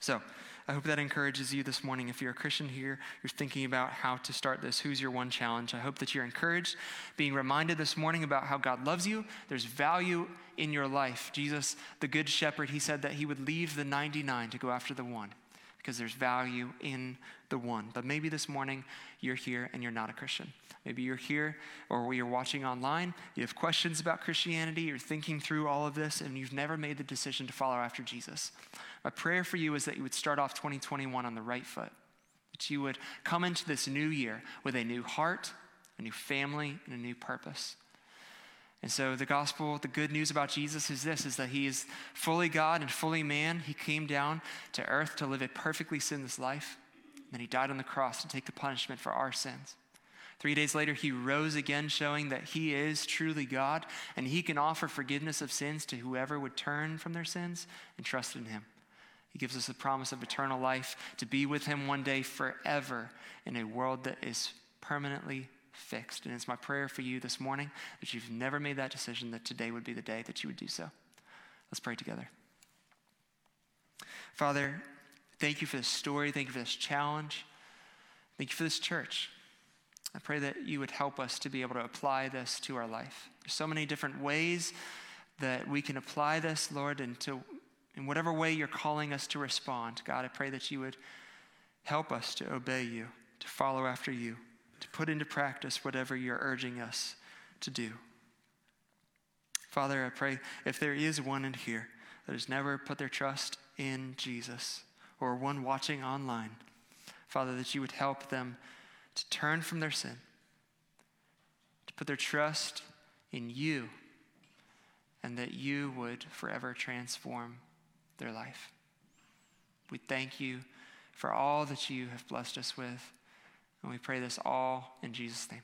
So, 0.00 0.20
I 0.66 0.72
hope 0.72 0.84
that 0.84 0.98
encourages 0.98 1.52
you 1.52 1.62
this 1.62 1.84
morning. 1.84 2.08
If 2.08 2.22
you're 2.22 2.30
a 2.30 2.34
Christian 2.34 2.68
here, 2.68 2.98
you're 3.22 3.28
thinking 3.28 3.66
about 3.66 3.90
how 3.90 4.16
to 4.16 4.32
start 4.32 4.62
this, 4.62 4.80
who's 4.80 4.98
your 4.98 5.10
one 5.10 5.28
challenge? 5.28 5.74
I 5.74 5.78
hope 5.78 5.98
that 5.98 6.14
you're 6.14 6.24
encouraged, 6.24 6.76
being 7.18 7.34
reminded 7.34 7.76
this 7.76 7.98
morning 7.98 8.24
about 8.24 8.44
how 8.44 8.56
God 8.56 8.86
loves 8.86 9.06
you. 9.06 9.26
There's 9.48 9.66
value 9.66 10.26
in 10.56 10.72
your 10.72 10.88
life. 10.88 11.30
Jesus, 11.34 11.76
the 12.00 12.08
Good 12.08 12.30
Shepherd, 12.30 12.70
he 12.70 12.78
said 12.78 13.02
that 13.02 13.12
he 13.12 13.26
would 13.26 13.46
leave 13.46 13.76
the 13.76 13.84
99 13.84 14.50
to 14.50 14.58
go 14.58 14.70
after 14.70 14.94
the 14.94 15.04
one 15.04 15.34
because 15.84 15.98
there's 15.98 16.14
value 16.14 16.70
in 16.80 17.18
the 17.50 17.58
one. 17.58 17.90
But 17.92 18.06
maybe 18.06 18.30
this 18.30 18.48
morning 18.48 18.84
you're 19.20 19.34
here 19.34 19.68
and 19.74 19.82
you're 19.82 19.92
not 19.92 20.08
a 20.08 20.14
Christian. 20.14 20.50
Maybe 20.86 21.02
you're 21.02 21.16
here 21.16 21.58
or 21.90 22.14
you're 22.14 22.24
watching 22.24 22.64
online, 22.64 23.12
you 23.34 23.42
have 23.42 23.54
questions 23.54 24.00
about 24.00 24.22
Christianity, 24.22 24.82
you're 24.82 24.96
thinking 24.96 25.40
through 25.40 25.68
all 25.68 25.86
of 25.86 25.94
this, 25.94 26.22
and 26.22 26.38
you've 26.38 26.54
never 26.54 26.78
made 26.78 26.96
the 26.96 27.04
decision 27.04 27.46
to 27.46 27.52
follow 27.52 27.74
after 27.74 28.02
Jesus. 28.02 28.50
My 29.04 29.10
prayer 29.10 29.44
for 29.44 29.58
you 29.58 29.74
is 29.74 29.84
that 29.84 29.98
you 29.98 30.02
would 30.02 30.14
start 30.14 30.38
off 30.38 30.54
2021 30.54 31.26
on 31.26 31.34
the 31.34 31.42
right 31.42 31.66
foot, 31.66 31.92
that 32.52 32.70
you 32.70 32.80
would 32.80 32.98
come 33.22 33.44
into 33.44 33.66
this 33.66 33.86
new 33.86 34.08
year 34.08 34.42
with 34.62 34.74
a 34.74 34.84
new 34.84 35.02
heart, 35.02 35.52
a 35.98 36.02
new 36.02 36.12
family, 36.12 36.78
and 36.86 36.94
a 36.94 36.98
new 36.98 37.14
purpose. 37.14 37.76
And 38.82 38.92
so 38.92 39.16
the 39.16 39.26
gospel, 39.26 39.78
the 39.78 39.88
good 39.88 40.12
news 40.12 40.30
about 40.30 40.50
Jesus 40.50 40.90
is 40.90 41.02
this 41.02 41.24
is 41.24 41.36
that 41.36 41.48
he 41.48 41.66
is 41.66 41.86
fully 42.12 42.48
God 42.48 42.82
and 42.82 42.90
fully 42.90 43.22
man. 43.22 43.60
He 43.60 43.72
came 43.72 44.06
down 44.06 44.42
to 44.72 44.86
earth 44.86 45.16
to 45.16 45.26
live 45.26 45.42
a 45.42 45.48
perfectly 45.48 45.98
sinless 45.98 46.38
life. 46.38 46.76
And 47.16 47.32
then 47.32 47.40
he 47.40 47.46
died 47.46 47.70
on 47.70 47.78
the 47.78 47.84
cross 47.84 48.20
to 48.22 48.28
take 48.28 48.44
the 48.44 48.52
punishment 48.52 49.00
for 49.00 49.12
our 49.12 49.32
sins. 49.32 49.76
Three 50.38 50.54
days 50.54 50.74
later, 50.74 50.92
he 50.92 51.12
rose 51.12 51.54
again, 51.54 51.88
showing 51.88 52.28
that 52.28 52.44
he 52.44 52.74
is 52.74 53.06
truly 53.06 53.46
God 53.46 53.86
and 54.16 54.26
he 54.26 54.42
can 54.42 54.58
offer 54.58 54.88
forgiveness 54.88 55.40
of 55.40 55.50
sins 55.50 55.86
to 55.86 55.96
whoever 55.96 56.38
would 56.38 56.56
turn 56.56 56.98
from 56.98 57.14
their 57.14 57.24
sins 57.24 57.66
and 57.96 58.04
trust 58.04 58.36
in 58.36 58.44
him. 58.44 58.66
He 59.34 59.40
gives 59.40 59.56
us 59.56 59.66
the 59.66 59.74
promise 59.74 60.12
of 60.12 60.22
eternal 60.22 60.60
life 60.60 60.96
to 61.16 61.26
be 61.26 61.44
with 61.44 61.66
Him 61.66 61.88
one 61.88 62.04
day 62.04 62.22
forever 62.22 63.10
in 63.44 63.56
a 63.56 63.64
world 63.64 64.04
that 64.04 64.18
is 64.22 64.52
permanently 64.80 65.48
fixed. 65.74 66.24
And 66.24 66.34
it's 66.34 66.48
my 66.48 66.56
prayer 66.56 66.88
for 66.88 67.02
you 67.02 67.20
this 67.20 67.40
morning 67.40 67.70
that 68.00 68.14
you've 68.14 68.30
never 68.30 68.58
made 68.58 68.76
that 68.76 68.90
decision, 68.90 69.30
that 69.32 69.44
today 69.44 69.70
would 69.70 69.84
be 69.84 69.92
the 69.92 70.02
day 70.02 70.22
that 70.26 70.42
you 70.42 70.48
would 70.48 70.56
do 70.56 70.68
so. 70.68 70.90
Let's 71.70 71.80
pray 71.80 71.94
together. 71.94 72.28
Father, 74.34 74.82
thank 75.38 75.60
you 75.60 75.66
for 75.66 75.76
this 75.76 75.88
story. 75.88 76.30
Thank 76.30 76.48
you 76.48 76.52
for 76.52 76.58
this 76.58 76.74
challenge. 76.74 77.44
Thank 78.38 78.50
you 78.50 78.56
for 78.56 78.64
this 78.64 78.78
church. 78.78 79.30
I 80.14 80.18
pray 80.20 80.38
that 80.40 80.66
you 80.66 80.80
would 80.80 80.90
help 80.90 81.18
us 81.18 81.38
to 81.40 81.48
be 81.48 81.62
able 81.62 81.74
to 81.74 81.84
apply 81.84 82.28
this 82.28 82.60
to 82.60 82.76
our 82.76 82.86
life. 82.86 83.28
There's 83.42 83.54
so 83.54 83.66
many 83.66 83.86
different 83.86 84.20
ways 84.20 84.72
that 85.40 85.68
we 85.68 85.82
can 85.82 85.96
apply 85.96 86.40
this, 86.40 86.70
Lord, 86.70 87.00
and 87.00 87.18
to 87.20 87.42
in 87.96 88.06
whatever 88.06 88.32
way 88.32 88.52
you're 88.52 88.66
calling 88.66 89.12
us 89.12 89.26
to 89.28 89.38
respond, 89.38 90.02
God, 90.04 90.24
I 90.24 90.28
pray 90.28 90.50
that 90.50 90.70
you 90.70 90.80
would 90.80 90.96
help 91.84 92.10
us 92.10 92.34
to 92.36 92.52
obey 92.52 92.82
you, 92.82 93.06
to 93.40 93.46
follow 93.46 93.86
after 93.86 94.10
you, 94.10 94.36
to 94.80 94.88
put 94.88 95.08
into 95.08 95.24
practice 95.24 95.84
whatever 95.84 96.16
you're 96.16 96.38
urging 96.40 96.80
us 96.80 97.16
to 97.60 97.70
do. 97.70 97.92
Father, 99.68 100.04
I 100.04 100.10
pray 100.10 100.38
if 100.64 100.78
there 100.78 100.94
is 100.94 101.20
one 101.20 101.44
in 101.44 101.54
here 101.54 101.88
that 102.26 102.32
has 102.32 102.48
never 102.48 102.78
put 102.78 102.98
their 102.98 103.08
trust 103.08 103.58
in 103.76 104.14
Jesus 104.16 104.82
or 105.20 105.34
one 105.34 105.62
watching 105.62 106.02
online, 106.02 106.56
Father, 107.26 107.56
that 107.56 107.74
you 107.74 107.80
would 107.80 107.92
help 107.92 108.28
them 108.28 108.56
to 109.14 109.28
turn 109.30 109.62
from 109.62 109.80
their 109.80 109.90
sin, 109.90 110.18
to 111.86 111.94
put 111.94 112.06
their 112.06 112.16
trust 112.16 112.82
in 113.32 113.50
you, 113.50 113.88
and 115.22 115.36
that 115.38 115.54
you 115.54 115.92
would 115.96 116.24
forever 116.24 116.72
transform 116.72 117.56
their 118.18 118.30
life. 118.30 118.70
We 119.90 119.98
thank 119.98 120.38
you 120.38 120.60
for 121.12 121.32
all 121.32 121.64
that 121.66 121.90
you 121.90 122.08
have 122.08 122.26
blessed 122.28 122.58
us 122.58 122.76
with. 122.76 123.12
And 123.84 123.92
we 123.92 123.98
pray 123.98 124.18
this 124.18 124.38
all 124.46 124.96
in 125.02 125.12
Jesus' 125.12 125.46
name. 125.52 125.60